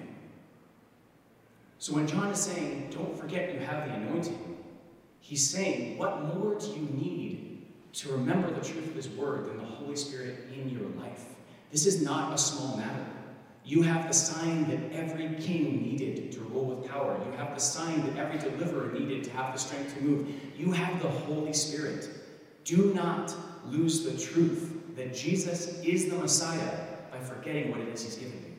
So 1.81 1.95
when 1.95 2.07
John 2.07 2.29
is 2.29 2.39
saying, 2.39 2.91
don't 2.91 3.19
forget 3.19 3.55
you 3.55 3.61
have 3.61 3.89
the 3.89 3.95
anointing, 3.95 4.59
he's 5.21 5.49
saying, 5.49 5.97
what 5.97 6.23
more 6.35 6.59
do 6.59 6.67
you 6.67 6.87
need 6.93 7.69
to 7.95 8.13
remember 8.13 8.51
the 8.51 8.61
truth 8.61 8.87
of 8.87 8.95
his 8.95 9.09
word 9.09 9.47
than 9.47 9.57
the 9.57 9.65
Holy 9.65 9.97
Spirit 9.97 10.41
in 10.55 10.69
your 10.69 10.91
life? 11.03 11.25
This 11.73 11.87
is 11.87 12.03
not 12.03 12.35
a 12.35 12.39
small 12.39 12.77
matter. 12.77 13.07
You 13.65 13.81
have 13.81 14.09
the 14.09 14.13
sign 14.13 14.69
that 14.69 14.93
every 14.93 15.35
king 15.41 15.83
needed 15.83 16.31
to 16.33 16.41
rule 16.41 16.67
with 16.67 16.91
power. 16.91 17.19
You 17.25 17.33
have 17.39 17.55
the 17.55 17.61
sign 17.61 18.07
that 18.07 18.17
every 18.19 18.39
deliverer 18.39 18.93
needed 18.93 19.25
to 19.25 19.31
have 19.31 19.55
the 19.55 19.59
strength 19.59 19.95
to 19.95 20.03
move. 20.03 20.29
You 20.59 20.73
have 20.73 21.01
the 21.01 21.09
Holy 21.09 21.55
Spirit. 21.55 22.11
Do 22.65 22.93
not 22.93 23.35
lose 23.65 24.05
the 24.05 24.19
truth 24.19 24.97
that 24.97 25.15
Jesus 25.15 25.81
is 25.83 26.11
the 26.11 26.17
Messiah 26.17 26.79
by 27.11 27.21
forgetting 27.21 27.71
what 27.71 27.81
it 27.81 27.89
is 27.89 28.03
he's 28.03 28.17
given 28.17 28.39
you. 28.45 28.50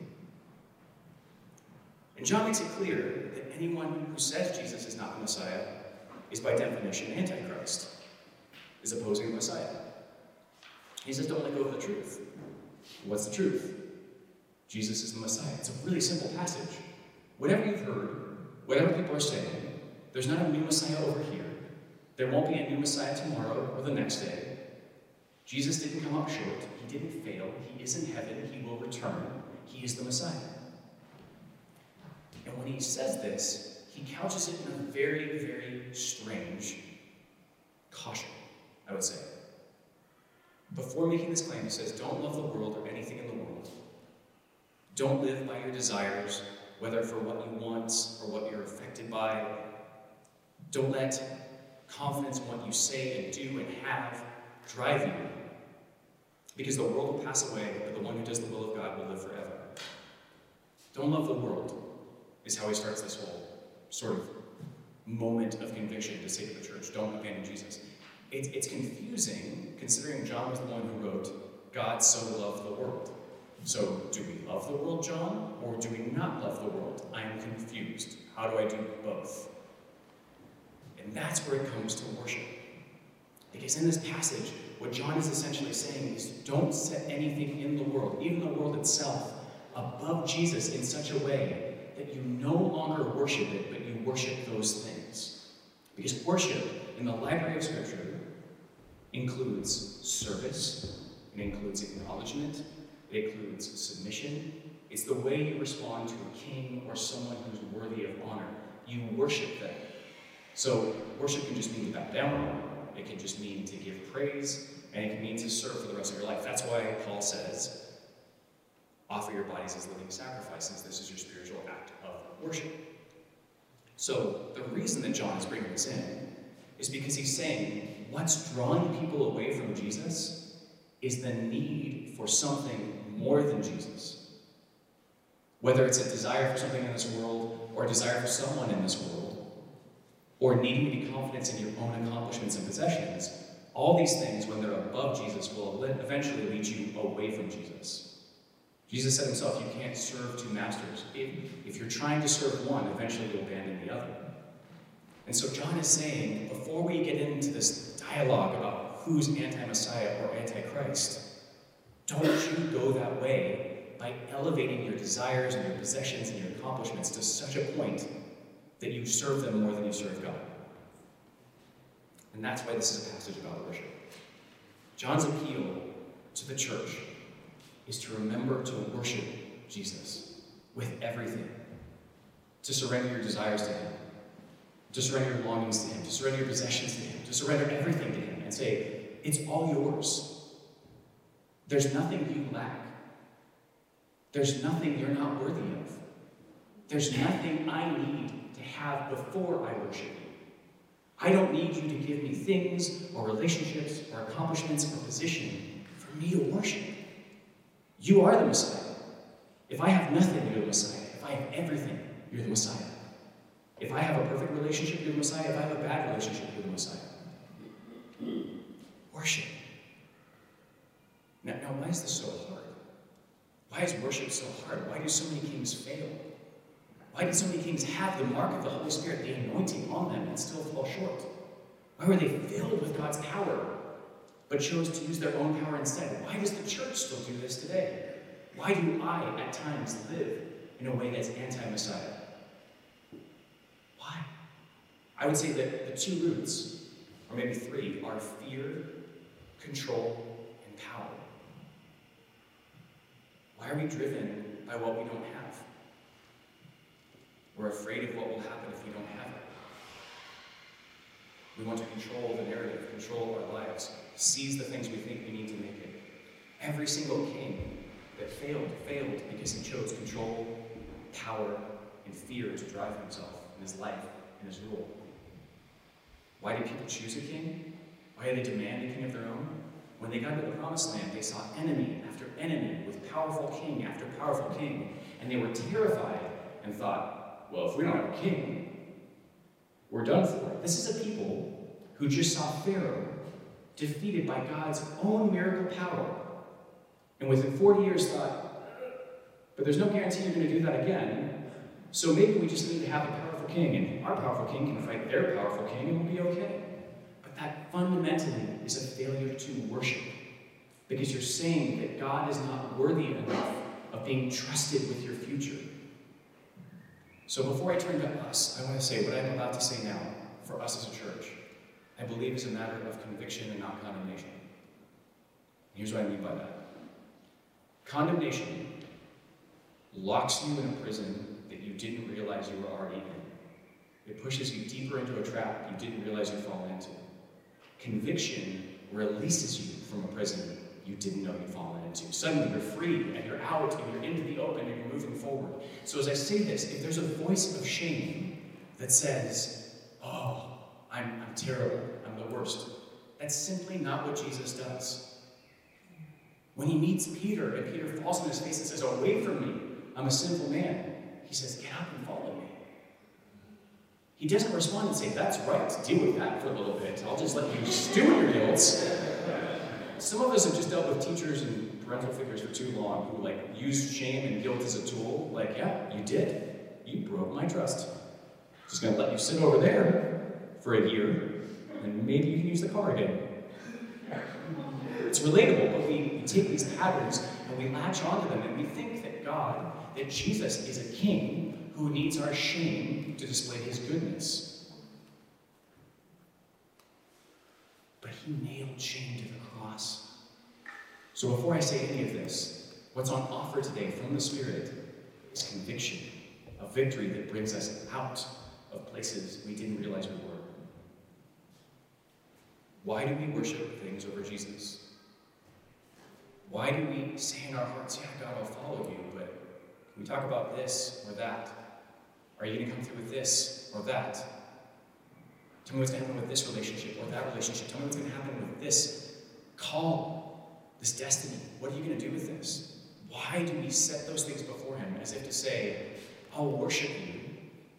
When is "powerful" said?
283.10-283.48, 284.18-284.50, 303.12-303.46, 304.16-304.46, 305.36-305.66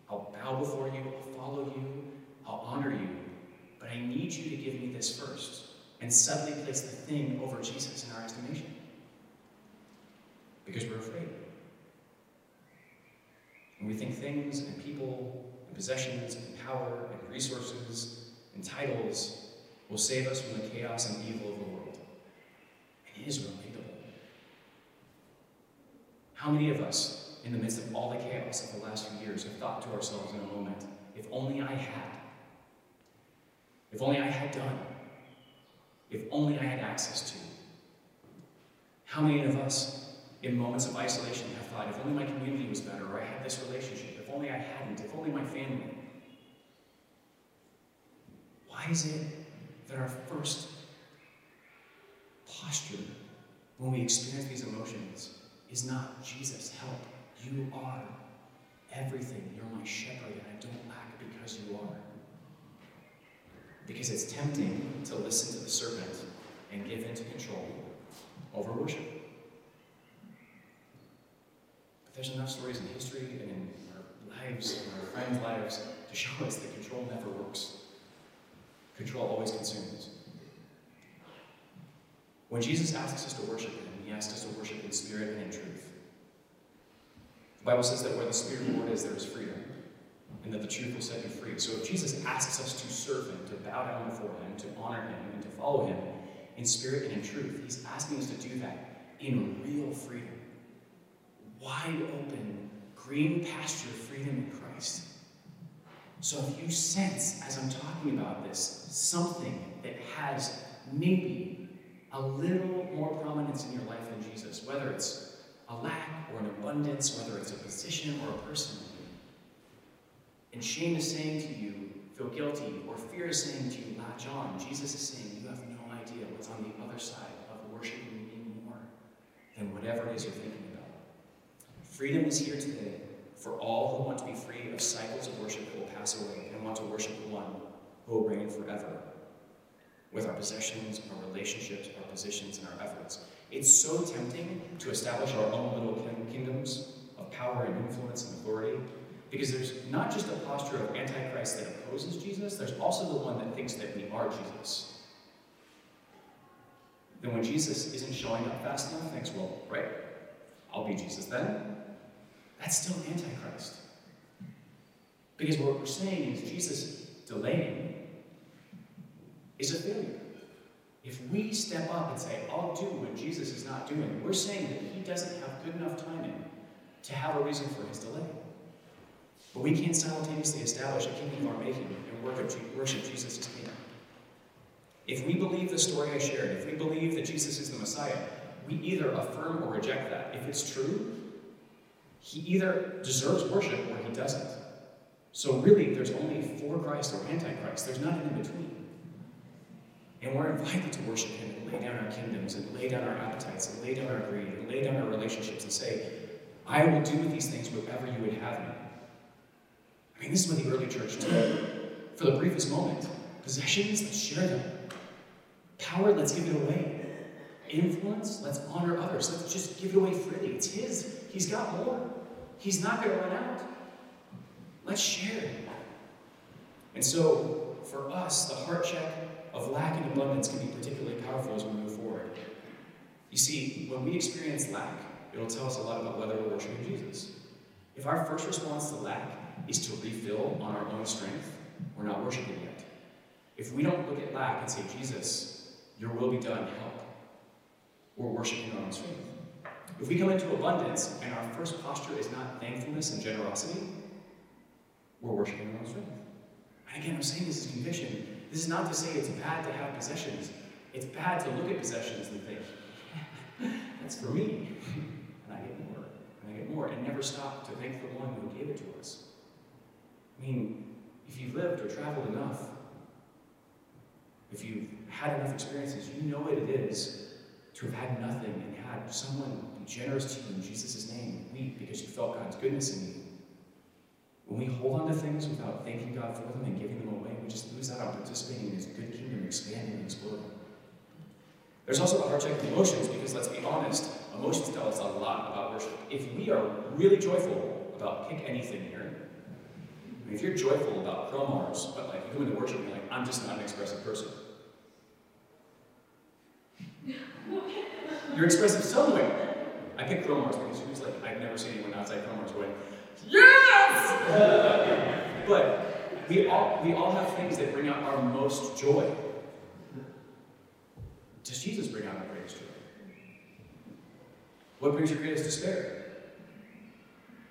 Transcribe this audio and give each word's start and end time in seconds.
I'll 0.09 0.33
bow 0.41 0.59
before 0.59 0.87
you, 0.87 1.01
I'll 1.05 1.33
follow 1.37 1.73
you, 1.75 2.03
I'll 2.47 2.63
honor 2.65 2.91
you, 2.91 3.09
but 3.79 3.89
I 3.89 3.99
need 3.99 4.31
you 4.31 4.49
to 4.49 4.55
give 4.55 4.75
me 4.75 4.93
this 4.93 5.19
first? 5.19 5.65
And 6.01 6.13
suddenly 6.13 6.63
place 6.63 6.81
the 6.81 6.95
thing 6.95 7.39
over 7.43 7.61
Jesus 7.61 8.05
in 8.05 8.15
our 8.15 8.23
estimation. 8.23 8.73
Because 10.65 10.85
we're 10.85 10.97
afraid. 10.97 11.29
And 13.79 13.87
we 13.87 13.95
think 13.95 14.15
things 14.15 14.59
and 14.59 14.83
people 14.83 15.45
and 15.67 15.75
possessions 15.75 16.35
and 16.35 16.65
power 16.65 17.09
and 17.11 17.31
resources 17.31 18.31
and 18.55 18.63
titles 18.63 19.43
will 19.89 19.97
save 19.97 20.27
us 20.27 20.41
from 20.41 20.59
the 20.59 20.67
chaos 20.69 21.09
and 21.09 21.23
evil 21.27 21.53
of 21.53 21.59
the 21.59 21.65
world. 21.65 21.99
And 23.07 23.12
it 23.12 23.12
is 23.25 23.39
relatable. 23.39 23.83
How 26.33 26.51
many 26.51 26.69
of 26.69 26.81
us, 26.81 27.37
in 27.43 27.51
the 27.51 27.57
midst 27.57 27.79
of 27.79 27.95
all 27.95 28.09
the 28.09 28.17
chaos 28.17 28.73
of 28.73 28.79
the 28.79 28.85
last 28.85 29.09
few 29.09 29.25
years, 29.25 29.43
have 29.43 29.53
thought 29.53 29.81
to 29.83 29.89
ourselves 29.89 30.33
in 30.33 30.39
a 30.39 30.53
moment, 30.53 30.85
if 31.15 31.27
only 31.31 31.61
I 31.61 31.73
had, 31.73 32.17
if 33.91 34.01
only 34.01 34.19
I 34.19 34.27
had 34.27 34.51
done, 34.51 34.79
if 36.11 36.21
only 36.31 36.59
I 36.59 36.63
had 36.63 36.79
access 36.79 37.31
to? 37.31 37.37
How 39.05 39.21
many 39.21 39.43
of 39.43 39.55
us 39.57 40.03
in 40.43 40.57
moments 40.57 40.85
of 40.85 40.95
isolation 40.97 41.47
have 41.55 41.67
thought, 41.67 41.87
if 41.89 41.97
only 42.05 42.13
my 42.13 42.25
community 42.25 42.67
was 42.67 42.81
better, 42.81 43.05
or 43.05 43.21
I 43.21 43.25
had 43.25 43.43
this 43.43 43.63
relationship, 43.67 44.19
if 44.19 44.29
only 44.33 44.49
I 44.49 44.57
hadn't, 44.57 44.99
if 44.99 45.15
only 45.15 45.31
my 45.31 45.45
family. 45.45 45.97
Why 48.67 48.85
is 48.91 49.05
it 49.05 49.27
that 49.87 49.97
our 49.97 50.09
first 50.09 50.67
posture 52.63 53.03
when 53.77 53.91
we 53.91 54.01
experience 54.01 54.47
these 54.47 54.63
emotions 54.63 55.37
is 55.71 55.85
not, 55.85 56.23
Jesus, 56.23 56.73
help, 56.79 56.99
you 57.43 57.67
are 57.73 58.01
everything. 58.93 59.53
You're 59.55 59.65
my 59.77 59.85
shepherd, 59.85 60.31
and 60.31 60.41
I 60.41 60.61
don't 60.61 60.87
lack 60.87 61.19
because 61.19 61.59
you 61.59 61.75
are. 61.75 61.97
Because 63.87 64.09
it's 64.09 64.31
tempting 64.31 65.01
to 65.05 65.15
listen 65.15 65.57
to 65.57 65.63
the 65.63 65.69
serpent 65.69 66.15
and 66.71 66.87
give 66.87 67.03
into 67.03 67.23
control 67.23 67.67
over 68.53 68.71
worship. 68.71 69.01
But 72.05 72.13
there's 72.13 72.29
enough 72.29 72.49
stories 72.49 72.79
in 72.79 72.87
history 72.87 73.39
and 73.41 73.41
in 73.41 73.73
our 73.93 74.45
lives 74.47 74.83
and 74.83 75.01
our 75.01 75.07
friends' 75.07 75.43
lives 75.43 75.83
to 76.09 76.15
show 76.15 76.45
us 76.45 76.57
that 76.57 76.73
control 76.75 77.05
never 77.09 77.29
works. 77.29 77.77
Control 78.95 79.27
always 79.27 79.51
consumes. 79.51 80.09
When 82.53 82.61
Jesus 82.61 82.93
asks 82.93 83.25
us 83.25 83.33
to 83.33 83.51
worship 83.51 83.71
Him, 83.71 83.87
He 84.05 84.11
asks 84.11 84.31
us 84.31 84.43
to 84.43 84.59
worship 84.59 84.85
in 84.85 84.91
spirit 84.91 85.29
and 85.29 85.41
in 85.41 85.49
truth. 85.49 85.89
The 87.57 87.65
Bible 87.65 87.81
says 87.81 88.03
that 88.03 88.15
where 88.15 88.27
the 88.27 88.31
Spirit 88.31 88.61
of 88.61 88.67
the 88.67 88.73
Lord 88.77 88.91
is, 88.91 89.03
there 89.03 89.15
is 89.15 89.25
freedom, 89.25 89.55
and 90.43 90.53
that 90.53 90.61
the 90.61 90.67
truth 90.67 90.93
will 90.93 91.01
set 91.01 91.23
you 91.23 91.31
free. 91.31 91.57
So 91.57 91.71
if 91.71 91.89
Jesus 91.89 92.23
asks 92.25 92.59
us 92.59 92.79
to 92.79 92.93
serve 92.93 93.31
Him, 93.31 93.39
to 93.47 93.55
bow 93.67 93.87
down 93.87 94.07
before 94.07 94.29
Him, 94.29 94.55
to 94.57 94.67
honor 94.79 95.01
Him, 95.01 95.15
and 95.33 95.41
to 95.41 95.49
follow 95.49 95.87
Him 95.87 95.97
in 96.55 96.63
spirit 96.63 97.05
and 97.05 97.13
in 97.13 97.23
truth, 97.23 97.59
He's 97.63 97.83
asking 97.85 98.19
us 98.19 98.27
to 98.27 98.47
do 98.47 98.59
that 98.59 99.07
in 99.19 99.59
real 99.65 99.91
freedom 99.91 100.29
wide 101.59 102.03
open, 102.03 102.69
green 102.95 103.47
pasture 103.47 103.87
freedom 103.87 104.29
in 104.29 104.51
Christ. 104.59 105.07
So 106.19 106.37
if 106.49 106.61
you 106.61 106.69
sense, 106.69 107.41
as 107.47 107.57
I'm 107.57 107.69
talking 107.69 108.19
about 108.19 108.43
this, 108.43 108.59
something 108.91 109.73
that 109.81 109.95
has 110.17 110.61
maybe 110.91 111.62
a 112.13 112.21
little 112.21 112.87
more 112.95 113.09
prominence 113.17 113.65
in 113.65 113.73
your 113.73 113.83
life 113.83 114.07
than 114.09 114.31
Jesus, 114.31 114.63
whether 114.65 114.89
it's 114.91 115.37
a 115.69 115.75
lack 115.75 116.29
or 116.31 116.39
an 116.39 116.45
abundance, 116.45 117.19
whether 117.19 117.39
it's 117.39 117.51
a 117.51 117.55
position 117.55 118.19
or 118.25 118.35
a 118.35 118.37
person, 118.39 118.77
and 120.53 120.63
shame 120.63 120.95
is 120.95 121.11
saying 121.11 121.41
to 121.41 121.53
you, 121.53 121.89
feel 122.15 122.27
guilty, 122.27 122.81
or 122.87 122.95
fear 122.95 123.27
is 123.29 123.43
saying 123.43 123.71
to 123.71 123.77
you, 123.77 123.95
latch 123.97 124.27
on, 124.27 124.59
Jesus 124.59 124.93
is 124.93 125.01
saying, 125.01 125.41
you 125.41 125.49
have 125.49 125.59
no 125.67 125.91
idea 125.91 126.25
what's 126.31 126.47
on 126.49 126.63
the 126.63 126.83
other 126.83 126.99
side 126.99 127.17
of 127.51 127.73
worshiping 127.73 128.27
me 128.27 128.61
more 128.63 128.77
than 129.57 129.73
whatever 129.73 130.07
it 130.07 130.15
is 130.15 130.25
you're 130.25 130.33
thinking 130.33 130.69
about. 130.71 130.85
Freedom 131.81 132.25
is 132.25 132.37
here 132.37 132.59
today 132.59 133.01
for 133.35 133.53
all 133.53 133.97
who 133.97 134.03
want 134.03 134.19
to 134.19 134.25
be 134.25 134.33
free 134.33 134.71
of 134.71 134.79
cycles 134.79 135.27
of 135.27 135.39
worship 135.39 135.65
that 135.65 135.79
will 135.79 135.87
pass 135.87 136.21
away 136.21 136.51
and 136.53 136.63
want 136.63 136.77
to 136.77 136.83
worship 136.83 137.19
the 137.23 137.33
one 137.33 137.55
who 138.05 138.19
will 138.19 138.29
reign 138.29 138.47
forever 138.47 139.01
with 140.13 140.27
our 140.27 140.33
possessions, 140.33 141.01
our 141.11 141.27
relationships, 141.29 141.89
our 141.97 142.03
positions, 142.11 142.59
and 142.59 142.67
our 142.67 142.85
efforts. 142.87 143.19
It's 143.51 143.73
so 143.73 144.01
tempting 144.03 144.61
to 144.79 144.89
establish 144.89 145.33
our 145.33 145.45
own 145.53 145.73
little 145.73 146.07
kingdoms 146.31 146.93
of 147.17 147.31
power 147.31 147.65
and 147.65 147.85
influence 147.87 148.29
and 148.29 148.39
authority 148.39 148.79
because 149.33 149.51
there's 149.51 149.73
not 149.89 150.11
just 150.11 150.27
a 150.27 150.35
posture 150.45 150.77
of 150.77 150.95
Antichrist 150.95 151.57
that 151.57 151.67
opposes 151.67 152.21
Jesus, 152.21 152.55
there's 152.55 152.77
also 152.79 153.11
the 153.11 153.17
one 153.25 153.39
that 153.39 153.55
thinks 153.55 153.73
that 153.73 153.95
we 153.97 154.07
are 154.09 154.29
Jesus. 154.29 154.99
Then 157.21 157.33
when 157.33 157.43
Jesus 157.43 157.93
isn't 157.95 158.13
showing 158.13 158.45
up 158.45 158.61
fast 158.63 158.91
enough, 158.91 159.11
thinks, 159.11 159.31
well, 159.31 159.57
right, 159.69 159.87
I'll 160.71 160.85
be 160.87 160.93
Jesus 160.93 161.25
then. 161.25 161.77
That's 162.59 162.77
still 162.77 162.95
Antichrist. 163.09 163.77
Because 165.37 165.57
what 165.57 165.79
we're 165.79 165.85
saying 165.85 166.33
is 166.33 166.49
Jesus 166.49 167.07
delaying 167.27 167.92
is 169.63 169.79
a 169.79 169.81
failure. 169.81 170.19
If 171.03 171.21
we 171.29 171.53
step 171.53 171.89
up 171.93 172.11
and 172.11 172.19
say, 172.19 172.43
I'll 172.49 172.75
do 172.75 172.85
what 172.85 173.15
Jesus 173.15 173.55
is 173.55 173.65
not 173.65 173.87
doing, 173.87 174.21
we're 174.23 174.33
saying 174.33 174.69
that 174.69 174.81
he 174.81 175.01
doesn't 175.01 175.39
have 175.41 175.63
good 175.65 175.75
enough 175.75 176.03
timing 176.05 176.43
to 177.03 177.13
have 177.13 177.35
a 177.35 177.43
reason 177.43 177.67
for 177.69 177.85
his 177.87 177.99
delay. 177.99 178.23
But 179.53 179.63
we 179.63 179.75
can't 179.75 179.95
simultaneously 179.95 180.61
establish 180.61 181.05
a 181.05 181.09
kingdom 181.09 181.47
of 181.47 181.55
our 181.55 181.63
making 181.63 181.83
and 181.85 182.23
worship 182.23 183.03
Jesus 183.03 183.37
as 183.39 183.47
king. 183.47 183.69
If 185.05 185.27
we 185.27 185.33
believe 185.33 185.69
the 185.69 185.77
story 185.77 186.11
I 186.11 186.17
shared, 186.17 186.51
if 186.57 186.65
we 186.65 186.73
believe 186.73 187.15
that 187.15 187.25
Jesus 187.25 187.59
is 187.59 187.69
the 187.69 187.77
Messiah, 187.77 188.17
we 188.67 188.75
either 188.75 189.11
affirm 189.11 189.63
or 189.63 189.73
reject 189.73 190.09
that. 190.09 190.33
If 190.33 190.47
it's 190.47 190.73
true, 190.73 191.19
he 192.19 192.39
either 192.41 193.01
deserves 193.03 193.43
worship 193.51 193.79
or 193.91 193.97
he 193.97 194.13
doesn't. 194.13 194.49
So 195.33 195.57
really, 195.57 195.93
there's 195.93 196.11
only 196.11 196.57
for 196.57 196.79
Christ 196.79 197.13
or 197.13 197.27
anti-Christ. 197.29 197.85
There's 197.85 197.99
nothing 197.99 198.29
in 198.29 198.41
between. 198.41 198.82
And 200.23 200.35
we're 200.35 200.51
invited 200.51 200.93
to 200.93 201.01
worship 201.01 201.31
him 201.31 201.53
and 201.61 201.73
lay 201.73 201.79
down 201.79 202.05
our 202.05 202.11
kingdoms 202.11 202.55
and 202.55 202.73
lay 202.73 202.87
down 202.87 203.03
our 203.07 203.17
appetites 203.17 203.73
and 203.73 203.83
lay 203.83 203.93
down 203.93 204.07
our 204.07 204.19
greed 204.29 204.47
and 204.47 204.69
lay 204.69 204.83
down 204.83 204.95
our 204.95 205.09
relationships 205.09 205.63
and 205.63 205.71
say, 205.71 206.07
I 206.65 206.85
will 206.85 207.01
do 207.01 207.17
with 207.17 207.31
these 207.31 207.49
things 207.49 207.69
whatever 207.69 208.07
you 208.07 208.17
would 208.21 208.33
have 208.35 208.59
me. 208.61 208.73
I 210.17 210.21
mean, 210.21 210.31
this 210.31 210.45
is 210.45 210.53
what 210.53 210.63
the 210.63 210.71
early 210.71 210.87
church 210.87 211.19
did. 211.19 211.91
For 212.15 212.25
the 212.25 212.37
briefest 212.37 212.69
moment, 212.69 213.07
possessions, 213.41 214.01
let's 214.01 214.17
share 214.17 214.47
them. 214.47 214.61
Power, 215.77 216.13
let's 216.13 216.33
give 216.33 216.47
it 216.47 216.55
away. 216.55 217.05
Influence, 217.69 218.41
let's 218.43 218.59
honor 218.71 218.97
others. 218.99 219.31
Let's 219.31 219.51
just 219.51 219.81
give 219.81 219.95
it 219.95 219.97
away 219.97 220.13
freely. 220.13 220.55
It's 220.55 220.71
His. 220.71 221.19
He's 221.31 221.49
got 221.49 221.75
more. 221.77 221.99
He's 222.59 222.83
not 222.83 223.03
going 223.03 223.17
to 223.17 223.23
run 223.23 223.35
out. 223.35 223.61
Let's 224.85 225.01
share. 225.01 225.49
And 226.93 227.03
so, 227.03 227.75
for 227.83 228.11
us, 228.11 228.47
the 228.47 228.55
heart 228.55 228.85
check 228.85 229.11
of 229.53 229.69
lack 229.69 229.95
and 229.95 230.11
abundance 230.11 230.47
can 230.47 230.59
be 230.59 230.73
particularly 230.73 231.21
powerful 231.21 231.55
as 231.55 231.63
we 231.63 231.71
move 231.73 231.95
forward. 231.95 232.31
You 233.29 233.37
see, 233.37 233.87
when 233.89 234.03
we 234.03 234.15
experience 234.15 234.69
lack, 234.71 234.93
it'll 235.33 235.47
tell 235.47 235.67
us 235.67 235.77
a 235.77 235.81
lot 235.81 236.01
about 236.01 236.19
whether 236.19 236.35
we're 236.35 236.49
worshiping 236.49 236.83
Jesus. 236.85 237.31
If 237.95 238.07
our 238.07 238.25
first 238.25 238.47
response 238.47 238.89
to 238.89 238.95
lack 238.95 239.29
is 239.67 239.87
to 239.87 239.95
refill 240.03 240.57
on 240.61 240.75
our 240.75 240.87
own 240.91 241.05
strength, 241.05 241.55
we're 241.95 242.05
not 242.05 242.23
worshiping 242.23 242.59
yet. 242.63 242.83
If 243.57 243.71
we 243.73 243.83
don't 243.83 244.09
look 244.09 244.19
at 244.19 244.33
lack 244.33 244.61
and 244.61 244.69
say, 244.69 244.81
Jesus, 244.97 245.75
your 245.99 246.11
will 246.11 246.31
be 246.31 246.39
done, 246.39 246.67
help, 246.79 246.93
we're 248.15 248.29
worshiping 248.29 248.71
our 248.73 248.85
own 248.85 248.91
strength. 248.91 249.19
If 250.01 250.07
we 250.07 250.17
come 250.17 250.31
into 250.31 250.51
abundance 250.53 251.19
and 251.21 251.33
our 251.33 251.43
first 251.53 251.81
posture 251.83 252.17
is 252.17 252.31
not 252.31 252.59
thankfulness 252.59 253.13
and 253.13 253.23
generosity, 253.23 253.79
we're 255.21 255.33
worshiping 255.33 255.73
our 255.73 255.79
own 255.79 255.85
strength. 255.85 256.11
And 256.93 257.03
again, 257.03 257.15
I'm 257.15 257.23
saying 257.23 257.45
this 257.45 257.65
is 257.65 257.71
conviction. 257.71 258.27
This 258.53 258.61
is 258.61 258.69
not 258.69 258.87
to 258.87 258.93
say 258.93 259.17
it's 259.17 259.29
bad 259.29 259.63
to 259.63 259.71
have 259.71 259.95
possessions. 259.95 260.51
It's 260.93 261.05
bad 261.05 261.43
to 261.43 261.49
look 261.49 261.71
at 261.71 261.79
possessions 261.79 262.27
and 262.27 262.39
think, 262.43 262.59
that's 263.99 264.21
for 264.21 264.27
me. 264.27 264.69
And 265.49 265.57
I 265.57 265.61
get 265.61 265.79
more. 265.89 266.05
And 266.43 266.53
I 266.53 266.57
get 266.59 266.69
more. 266.69 266.85
And 266.85 267.01
never 267.01 267.23
stop 267.23 267.67
to 267.67 267.75
thank 267.77 267.99
the 267.99 268.19
one 268.19 268.31
who 268.35 268.55
gave 268.55 268.69
it 268.69 268.77
to 268.77 268.99
us. 268.99 269.23
I 270.37 270.45
mean, 270.45 270.85
if 271.27 271.41
you've 271.41 271.55
lived 271.55 271.81
or 271.81 271.87
traveled 271.87 272.27
enough, 272.27 272.67
if 274.51 274.63
you've 274.63 274.85
had 275.09 275.39
enough 275.39 275.51
experiences, 275.51 276.11
you 276.15 276.21
know 276.29 276.37
what 276.37 276.53
it 276.53 276.69
is 276.69 277.33
to 277.73 277.87
have 277.87 277.95
had 277.95 278.21
nothing 278.21 278.53
and 278.53 278.75
had 278.85 279.11
someone 279.11 279.65
be 279.79 279.85
generous 279.91 280.35
to 280.35 280.41
you 280.41 280.55
in 280.57 280.61
Jesus' 280.61 281.11
name 281.11 281.47
weep 281.51 281.79
because 281.79 282.03
you 282.03 282.07
felt 282.07 282.35
God's 282.35 282.57
goodness 282.57 282.95
in 282.95 283.07
you. 283.07 283.22
When 284.53 284.67
we 284.67 284.75
hold 284.75 285.01
on 285.01 285.07
to 285.07 285.15
things 285.15 285.47
without 285.47 285.83
thanking 285.83 286.13
God 286.13 286.37
for 286.37 286.43
them 286.43 286.61
and 286.63 286.79
giving 286.79 286.99
them 286.99 287.09
away, 287.09 287.31
we 287.41 287.49
just 287.49 287.73
lose 287.73 287.89
out 287.89 288.01
on 288.01 288.13
participating 288.13 288.67
in 288.67 288.75
His 288.75 288.85
good 288.85 289.11
kingdom 289.11 289.43
expanding 289.43 289.95
and 289.95 290.03
exploding. 290.03 290.45
There's 291.87 291.99
also 291.99 292.21
the 292.21 292.27
heart 292.27 292.41
check 292.41 292.51
of 292.51 292.63
emotions 292.71 293.07
because 293.07 293.33
let's 293.33 293.47
be 293.47 293.65
honest, 293.65 294.11
emotions 294.37 294.69
tell 294.69 294.87
us 294.87 294.99
a 294.99 295.05
lot 295.05 295.51
about 295.51 295.73
worship. 295.73 295.97
If 296.11 296.31
we 296.35 296.51
are 296.51 296.63
really 296.95 297.17
joyful 297.17 297.91
about 297.97 298.29
pick 298.29 298.47
anything 298.47 298.83
here, 298.89 299.15
I 300.05 300.27
mean, 300.27 300.35
if 300.35 300.43
you're 300.43 300.53
joyful 300.53 301.01
about 301.01 301.33
Cromars, 301.33 301.95
but 301.95 302.09
like 302.09 302.21
you 302.27 302.33
come 302.33 302.45
into 302.45 302.59
worship 302.59 302.77
and 302.77 302.89
you're 302.89 302.97
like, 302.97 303.11
I'm 303.11 303.25
just 303.25 303.47
not 303.47 303.55
an 303.55 303.63
expressive 303.63 304.03
person. 304.03 304.27
You're 308.35 308.45
expressive 308.45 308.83
somewhere. 308.83 309.65
I 309.97 310.03
picked 310.03 310.27
Cromars 310.27 310.63
because 310.63 310.79
he 310.79 310.89
was 310.91 311.01
like, 311.01 311.23
I've 311.25 311.39
never 311.39 311.57
seen 311.57 311.73
anyone 311.73 311.95
outside 311.95 312.23
Cromars 312.27 312.53
going, 312.53 312.71
Yes! 313.33 315.43
but 315.47 316.25
we 316.29 316.47
all 316.47 316.81
we 316.83 316.93
all 316.93 317.11
have 317.11 317.35
things 317.35 317.57
that 317.57 317.73
bring 317.73 317.89
out 317.89 318.01
our 318.03 318.21
most 318.21 318.79
joy. 318.79 319.09
Does 321.43 321.61
Jesus 321.61 321.87
bring 321.87 322.07
out 322.07 322.15
our 322.15 322.25
greatest 322.25 322.59
joy? 322.59 322.65
What 324.79 324.93
brings 324.93 325.11
your 325.11 325.19
greatest 325.19 325.43
despair? 325.43 325.99